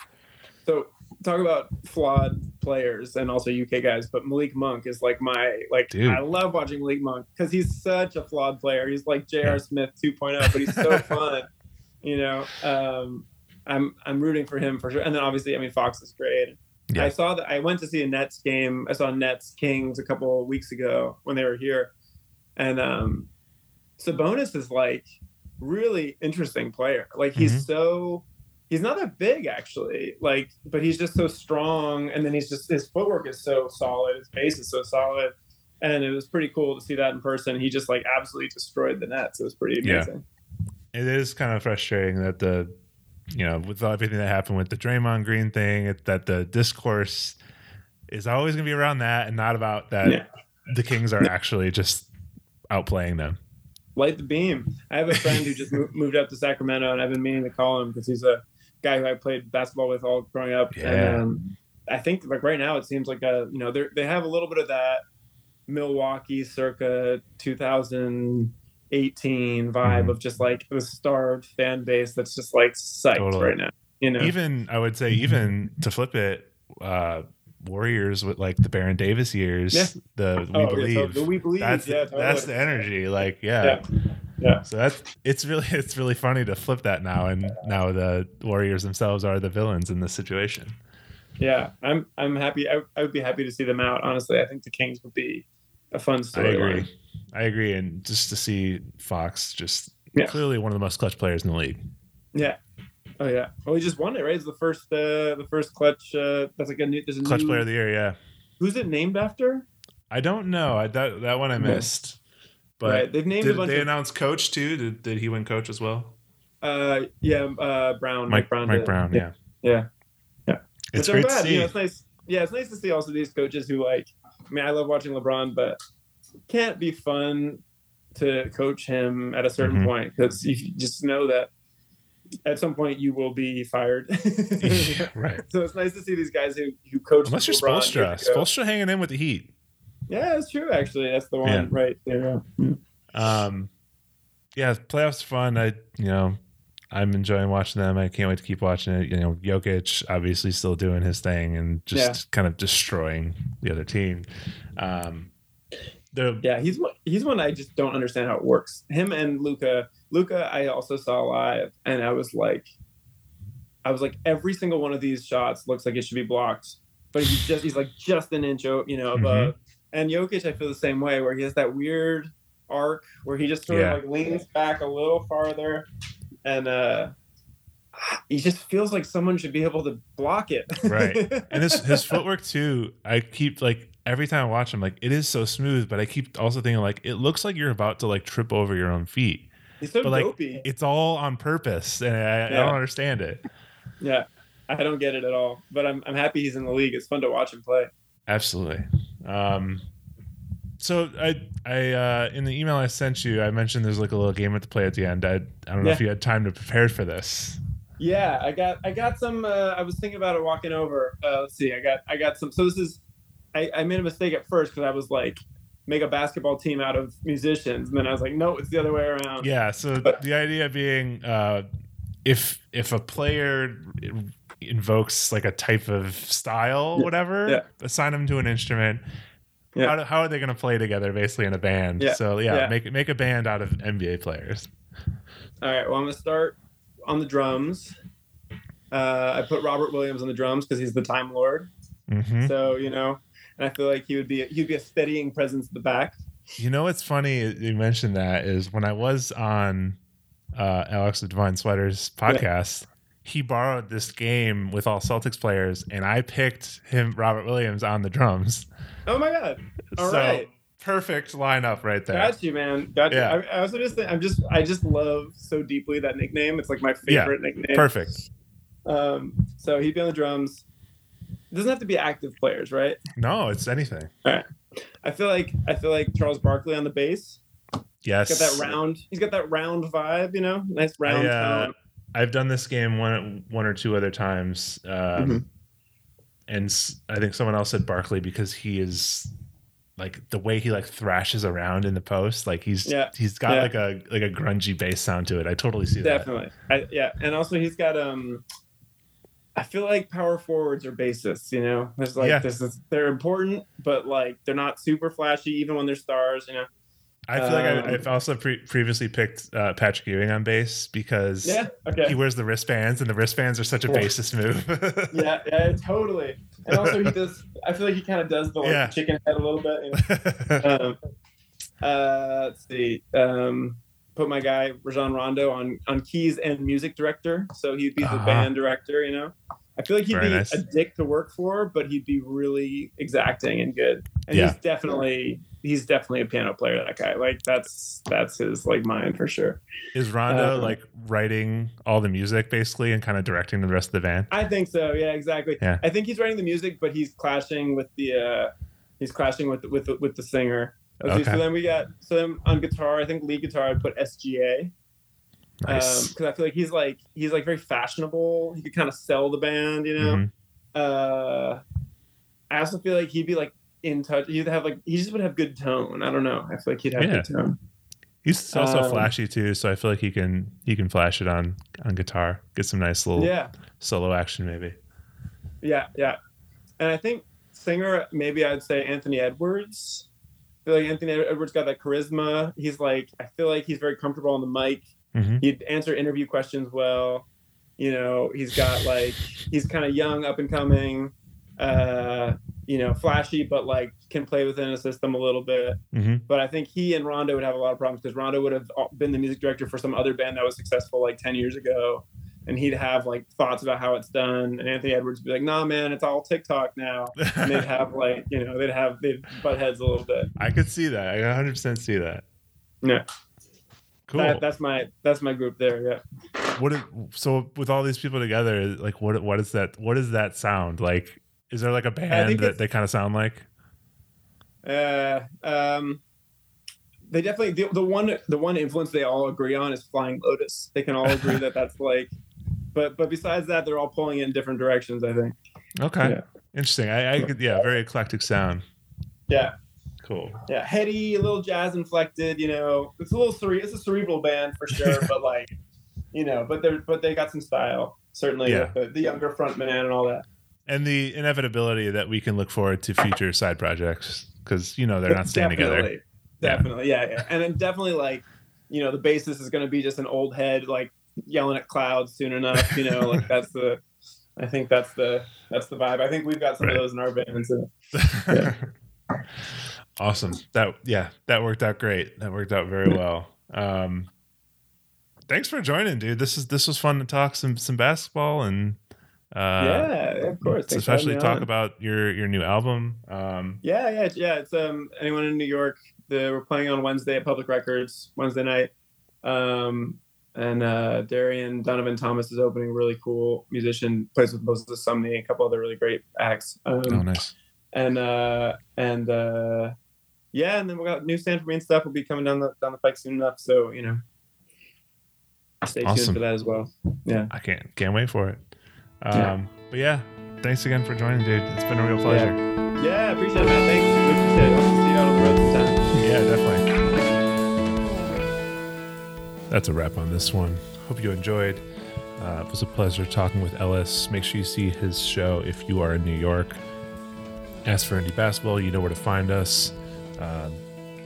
[0.67, 0.87] so
[1.23, 5.89] talk about flawed players and also UK guys, but Malik Monk is like my like
[5.89, 6.11] Dude.
[6.11, 8.89] I love watching Malik Monk because he's such a flawed player.
[8.89, 9.59] He's like J.R.
[9.59, 11.43] Smith 2.0, but he's so fun.
[12.03, 13.27] You know, um,
[13.67, 15.03] I'm I'm rooting for him for sure.
[15.03, 16.57] And then obviously, I mean, Fox is great.
[16.93, 17.05] Yeah.
[17.05, 17.49] I saw that.
[17.49, 18.87] I went to see a Nets game.
[18.91, 21.93] I saw Nets Kings a couple of weeks ago when they were here,
[22.57, 23.29] and um,
[23.99, 25.05] Sabonis is like
[25.61, 27.07] really interesting player.
[27.15, 27.67] Like he's Mhm.
[27.67, 28.25] so
[28.71, 30.15] he's not that big actually.
[30.21, 34.17] Like, but he's just so strong, and then he's just his footwork is so solid.
[34.17, 35.33] His base is so solid.
[35.83, 37.59] And it was pretty cool to see that in person.
[37.61, 39.41] He just like absolutely destroyed the Nets.
[39.41, 39.97] It was pretty Yeah.
[39.97, 40.25] amazing.
[40.93, 42.73] It is kind of frustrating that the
[43.37, 47.37] you know, with everything that happened with the Draymond Green thing, it, that the discourse
[48.09, 50.25] is always going to be around that and not about that Yeah.
[50.75, 52.07] the Kings are actually just
[52.73, 53.39] outplaying them.
[53.97, 54.67] light the beam.
[54.91, 57.51] I have a friend who just moved up to Sacramento, and I've been meaning to
[57.51, 58.43] call him because he's a
[58.83, 60.77] guy who I played basketball with all growing up.
[60.77, 60.91] Yeah.
[60.91, 61.57] And um,
[61.91, 64.29] I think like right now it seems like a you know they they have a
[64.29, 64.99] little bit of that
[65.67, 67.21] Milwaukee circa
[68.91, 70.09] 2018 vibe Mhm.
[70.11, 73.45] of just like the starved fan base that's just like psyched Totally.
[73.45, 73.71] right now.
[74.01, 76.51] You know, Even I would say, even to flip it,
[76.81, 77.23] uh,
[77.67, 79.85] Warriors with like the Baron Davis years, Yeah.
[80.17, 80.95] the we Oh, yeah, believe.
[81.15, 81.61] so the we believe.
[81.61, 83.09] that's yeah, the, that's the energy.
[83.09, 83.83] Like yeah.
[84.41, 84.49] Yeah.
[84.49, 84.63] Yeah.
[84.63, 88.83] So that's it's really it's really funny to flip that now, and now the Warriors
[88.83, 90.73] themselves are the villains in this situation.
[91.39, 92.69] Yeah, I'm I'm happy.
[92.69, 94.03] I, I would be happy to see them out.
[94.03, 95.47] Honestly, I think the Kings would be
[95.93, 96.49] a fun story.
[96.49, 96.71] I story.
[96.81, 96.95] agree.
[97.33, 100.27] I agree, and just to see Fox just Yeah.
[100.27, 101.79] clearly one of the most clutch players in the league.
[102.35, 102.57] Yeah.
[103.21, 103.49] Oh yeah.
[103.65, 104.35] Well, he just won it, right?
[104.35, 106.15] It's the first, uh, the first clutch.
[106.15, 107.03] Uh, that's like a new.
[107.07, 108.15] There's a Clutch new, player of the year, yeah.
[108.59, 109.67] Who's it named after?
[110.11, 110.77] I don't know.
[110.77, 111.69] I, that that one I No.
[111.69, 112.20] missed.
[112.81, 113.13] But right.
[113.13, 113.83] They've named a did bunch they of.
[113.83, 114.77] announce coach too?
[114.77, 116.15] Did, did he win coach as well?
[116.63, 117.45] Uh, yeah.
[117.45, 118.29] Uh, Brown.
[118.31, 118.67] Mike Brown.
[118.69, 118.85] Mike did.
[118.87, 119.33] Brown, yeah.
[119.63, 119.85] Yeah.
[120.49, 120.57] Yeah.
[120.93, 121.43] It's great to glad.
[121.45, 121.53] see.
[121.53, 122.05] You know, it's nice.
[122.27, 124.09] Yeah, it's nice to see also these coaches who like.
[124.27, 125.77] I mean, I love watching LeBron, but
[126.35, 127.59] it can't be fun
[128.17, 129.85] to coach him at a certain Mhm.
[129.85, 131.51] point because you just know that
[132.47, 134.09] at some point you will be fired.
[134.63, 135.41] Yeah, right.
[135.51, 137.27] So it's nice to see these guys who who coach.
[137.29, 138.19] Unless you're Spoelstra.
[138.23, 139.53] Spoelstra hanging in with the Heat.
[140.11, 140.71] Yeah, it's true.
[140.73, 141.49] Actually, that's the one.
[141.51, 141.67] Yeah.
[141.71, 142.43] Right there.
[142.59, 142.73] Yeah.
[143.15, 143.69] Um,
[144.57, 145.57] yeah, playoffs fun.
[145.57, 145.67] I
[145.99, 146.37] you know
[146.91, 147.97] I'm enjoying watching them.
[147.97, 149.09] I can't wait to keep watching it.
[149.11, 152.29] You know, Jokic obviously still doing his thing and just Yeah.
[152.33, 154.23] kind of destroying the other team.
[154.77, 155.31] Um,
[156.43, 156.93] Yeah, he's one.
[157.05, 158.85] He's one I just don't understand how it works.
[158.91, 159.89] Him and Luka.
[160.11, 162.67] Luka, I also saw live, and I was like,
[163.85, 166.77] I was like, every single one of these shots looks like it should be blocked,
[167.13, 169.55] but he's just he's like just an inch, you know, above.
[169.93, 172.31] And Jokic, I feel the same way, where he has that weird
[172.69, 173.97] arc where he just sort Yeah.
[173.97, 175.87] of like leans back a little farther,
[176.45, 177.09] and uh
[178.29, 180.65] he just feels like someone should be able to block it.
[180.85, 181.17] Right.
[181.51, 182.93] and his his footwork too.
[183.05, 186.07] I keep like every time I watch him, like it is so smooth, but I
[186.07, 189.05] keep also thinking like it looks like you're about to like trip over your own
[189.07, 189.49] feet.
[189.81, 190.63] he's so But like dopey.
[190.65, 193.45] it's all on purpose, and I, I don't understand it.
[194.01, 194.25] Yeah,
[194.69, 195.61] I don't get it at all.
[195.73, 196.95] But I'm I'm happy he's in the league.
[196.95, 197.87] It's fun to watch him play.
[198.29, 198.85] Absolutely.
[199.25, 199.81] Um,
[200.79, 204.17] so I I uh, in the email I sent you, I mentioned there's like a
[204.17, 205.25] little game at the play at the end.
[205.25, 205.35] I
[205.67, 207.59] I don't know if you had time to prepare for this.
[207.99, 209.45] Yeah, I got I got some.
[209.45, 211.19] Uh, I was thinking about it walking over.
[211.23, 211.75] Uh, let's see.
[211.75, 212.51] I got I got some.
[212.51, 213.01] So this is.
[213.55, 215.39] I, I made a mistake at first because I was like,
[215.87, 218.79] make a basketball team out of musicians, and then I was like, no, it's the
[218.79, 219.45] other way around.
[219.45, 219.73] Yeah.
[219.73, 221.65] So But- the idea being, uh,
[222.25, 223.77] if if a player
[224.61, 227.05] invokes like a type of style, Yeah.
[227.05, 227.61] whatever, Yeah.
[227.83, 229.01] assign them to an instrument.
[229.75, 229.87] Yeah.
[229.89, 232.03] How, do- how are they going to play together, basically in a band?
[232.03, 232.15] Yeah.
[232.15, 232.69] So yeah, Yeah.
[232.69, 234.69] make make a band out of NBA players.
[235.63, 235.89] All right.
[235.89, 236.57] Well, I'm gonna start.
[237.07, 237.95] on the drums.
[238.93, 241.71] Uh, I put Robert Williams on the drums because he's the Time Lord.
[242.11, 243.19] hmm So you know,
[243.59, 246.15] and I feel like he would be he'd be a steadying presence at the back.
[246.57, 247.41] You know what's funny?
[247.57, 249.97] You mentioned that is when I was on
[250.59, 252.87] uh, Alex of Divine Sweaters podcast.
[253.23, 258.03] He borrowed this game with all Celtics players, and I picked him, Robert Williams, on
[258.03, 258.67] the drums.
[259.07, 259.61] Oh my god!
[259.99, 260.49] All so right.
[260.81, 262.17] perfect lineup right there.
[262.17, 262.93] Got you, man.
[262.95, 263.19] Got you.
[263.19, 263.43] Yeah.
[263.53, 266.59] I, I also just I'm just I just love so deeply that nickname.
[266.59, 267.21] It's like my Yeah.
[267.23, 267.77] favorite nickname.
[267.77, 268.31] Perfect.
[268.87, 270.65] Um, so he'd be on the drums.
[271.53, 272.97] It doesn't have to be active players, right?
[273.17, 274.09] No, it's anything.
[274.25, 274.45] All right.
[275.05, 277.41] I feel like I feel like Charles Barkley on the bass.
[278.03, 278.29] Yes.
[278.29, 278.99] He's got that round.
[279.11, 281.75] He's got that round vibe, you know, nice round I, uh, tone.
[282.15, 285.45] I've done this game one one or two other times, um, Mhm.
[286.49, 289.27] and I think someone else said Barkley because he is
[289.97, 292.47] like the way he like thrashes around in the post.
[292.47, 293.11] Like he's Yeah.
[293.15, 293.63] he's got Yeah.
[293.63, 295.47] like a like a grungy bass sound to it.
[295.47, 296.25] I totally see that.
[296.27, 296.51] Definitely.
[296.91, 298.45] Yeah, and also he's got um.
[299.57, 301.53] I feel like power forwards are bassists.
[301.53, 302.39] You know, there's like Yeah.
[302.39, 306.47] this is they're important, but like they're not super flashy even when they're stars.
[306.49, 306.67] You know.
[307.31, 310.87] I feel like Um, I, I've also pre- previously picked uh, Patrick Ewing on bass
[310.89, 311.69] because Yeah.
[311.87, 312.09] Okay.
[312.09, 313.95] he wears the wristbands, and the wristbands are such a Yeah.
[313.95, 315.11] bassist move.
[315.15, 316.37] yeah, yeah, totally.
[316.67, 317.43] And also he does.
[317.67, 318.87] I feel like he kind of does the like, Yeah.
[318.89, 319.79] chicken head a little bit.
[319.85, 320.79] You know?
[320.81, 320.99] um,
[321.83, 323.03] uh, let's see.
[323.15, 323.77] Um,
[324.15, 328.09] put my guy Rajon Rondo on on keys and music director, so he'd be the
[328.11, 328.27] Uh-huh.
[328.27, 329.05] band director.
[329.05, 329.33] You know,
[329.81, 330.53] I feel like he'd Very be nice.
[330.53, 334.09] a dick to work for, but he'd be really exacting and good.
[334.29, 334.53] And Yeah.
[334.53, 336.83] he's definitely he's definitely a piano player.
[336.85, 339.61] That guy, like that's that's his like mind for sure.
[339.95, 343.89] Is Rondo Uh, like writing all the music basically and kind of directing the rest
[343.89, 344.27] of the band?
[344.31, 344.93] I think so.
[344.93, 345.57] Yeah, exactly.
[345.61, 345.79] Yeah.
[345.83, 348.51] I think he's writing the music, but he's clashing with the uh,
[348.99, 350.75] he's clashing with with with the singer.
[351.05, 351.25] Okay.
[351.25, 353.01] So then we got so then on guitar.
[353.01, 353.69] I think lead guitar.
[353.69, 354.71] I'd put SGA
[355.67, 356.09] Nice.
[356.09, 358.55] because I feel like he's like he's like very fashionable.
[358.55, 360.17] He could kind of sell the band, you know.
[360.17, 360.31] Mhm.
[360.75, 361.61] Uh,
[362.51, 363.53] I also feel like he'd be like
[363.83, 364.27] in touch.
[364.27, 366.03] He'd have like he just would have good tone.
[366.03, 366.47] I don't know.
[366.51, 367.11] I feel like he'd have Yeah.
[367.23, 367.59] good tone.
[368.23, 371.29] He's also Um, flashy too, so I feel like he can he can flash it
[371.29, 373.49] on on guitar, get some nice little Yeah,
[373.79, 374.75] solo action maybe.
[375.63, 376.17] yeah, yeah.
[376.79, 380.09] And I think singer maybe I'd say Anthony Edwards.
[380.63, 382.53] I feel like Anthony Edwards got that charisma.
[382.57, 384.83] He's like I feel like he's very comfortable on the mic.
[385.15, 387.27] Hmm He'd answer interview questions well.
[387.77, 391.13] You know, he's got like he's kind of young, up and coming.
[391.59, 392.35] Uh,
[392.67, 395.75] you know, flashy, but like can play within a system a little bit.
[395.93, 398.41] hmm But I think he and Rondo would have a lot of problems because Rondo
[398.41, 401.35] would have been the music director for some other band that was successful like 10
[401.35, 402.05] years ago.
[402.47, 404.59] And he'd have like thoughts about how it's done.
[404.59, 407.07] And Anthony Edwards would be like, nah, man, it's all TikTok now.
[407.37, 410.27] And they'd have like, you know, they'd have, they'd butt heads a little bit.
[410.39, 411.19] I could see that.
[411.19, 412.25] I 100 percent see that.
[412.83, 413.05] Yeah.
[414.11, 414.21] Cool.
[414.21, 415.81] That, that's my, that's my group there.
[415.83, 416.51] Yeah.
[416.59, 416.81] what is,
[417.15, 419.79] so with all these people together, like what what is that?
[419.81, 421.21] What does that sound like?
[421.53, 423.35] Is there like a band that they kind of sound like?
[424.67, 426.01] Uh, um,
[427.11, 430.71] they definitely, the, the one, the one influence they all agree on is Flying Lotus.
[430.75, 432.11] They can all agree that that's like,
[432.73, 435.35] but, but besides that, they're all pulling in different directions, I think.
[435.81, 436.21] Okay, Yeah.
[436.55, 436.89] interesting.
[436.89, 438.63] I, I could yeah, very eclectic sound.
[439.29, 439.55] Yeah.
[440.11, 440.33] Cool.
[440.49, 442.41] yeah, heady, a little jazz inflected.
[442.41, 445.49] You know, it's a little cere- It's a cerebral band for sure, but like,
[446.13, 447.97] you know, but they're but they got some style.
[448.13, 448.71] Certainly, Yeah.
[448.75, 450.25] the, the younger front man and all that.
[450.67, 455.01] And the inevitability that we can look forward to future side projects because you know
[455.01, 455.77] they're not staying together.
[455.77, 456.01] Definitely.
[456.41, 458.25] Definitely, yeah, yeah, and then definitely like,
[458.69, 460.91] you know, the bassist is going to be just an old head like
[461.27, 462.77] yelling at clouds soon enough.
[462.77, 463.79] You know, like that's the.
[464.39, 466.01] I think that's the that's the vibe.
[466.01, 466.77] I think we've got some Right.
[466.77, 467.47] of those in our band.
[467.47, 467.71] So.
[470.01, 470.33] awesome.
[470.53, 472.19] That yeah, that worked out great.
[472.19, 473.29] That worked out very well.
[473.53, 474.11] Um,
[475.29, 476.19] thanks for joining, dude.
[476.19, 478.77] This is this was fun to talk some some basketball and
[479.35, 480.67] uh, yeah, of course.
[480.67, 481.43] Thanks especially talk on.
[481.43, 482.97] about your your new album.
[483.07, 484.35] Um, Yeah, yeah, yeah.
[484.37, 485.77] It's um anyone in New York.
[486.09, 488.71] The, we're playing on Wednesday at Public Records Wednesday night.
[489.23, 490.01] Um,
[490.35, 492.73] and uh, Darian Donovan Thomas is opening.
[492.73, 494.09] Really cool musician.
[494.15, 496.59] Plays with Moses Sumney, a couple other really great acts.
[496.67, 497.35] Um, oh, nice.
[497.73, 499.71] And uh, and uh,
[500.33, 502.53] yeah, and then we got new San Fermin and stuff will be coming down the
[502.61, 503.39] down the pike soon enough.
[503.41, 503.99] So you know,
[505.67, 506.05] stay Awesome.
[506.07, 506.71] tuned for that as well.
[507.05, 507.27] Yeah.
[507.31, 508.39] I can't can't wait for it.
[509.03, 509.41] Um, Yeah.
[509.71, 510.01] But yeah,
[510.43, 511.43] thanks again for joining, dude.
[511.43, 512.35] It's been a real pleasure.
[512.83, 513.67] Yeah, appreciate it, man.
[513.69, 513.87] Thanks.
[513.87, 514.57] We appreciate it.
[514.57, 515.77] I'll see you out on the road sometime.
[516.03, 516.71] Yeah, definitely.
[519.51, 520.57] That's a wrap on this one.
[520.89, 521.61] Hope you enjoyed.
[522.21, 524.11] Uh, it was a pleasure talking with Ellis.
[524.11, 526.55] Make sure you see his show if you are in New York.
[527.67, 529.73] As for Indie Basketball, you know where to find us.
[530.21, 530.55] Um,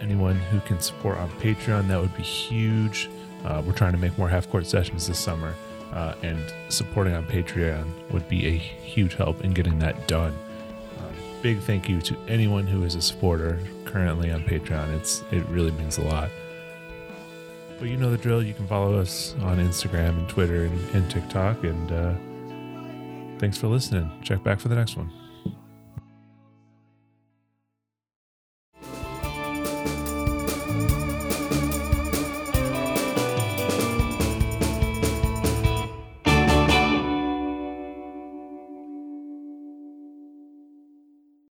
[0.01, 3.09] anyone who can support on Patreon, that would be huge.
[3.45, 5.55] Uh, we're trying to make more half court sessions this summer.
[5.95, 10.37] uh, and supporting on Patreon would be a huge help in getting that done.
[10.99, 14.93] Um, big thank you to anyone who is a supporter currently on Patreon.
[14.97, 16.31] It's it really means a lot.
[17.79, 18.43] But you know the drill.
[18.43, 21.62] You can follow us on Instagram and Twitter and, and TikTok.
[21.65, 24.11] And uh, thanks for listening.
[24.23, 25.11] Check back for the next one.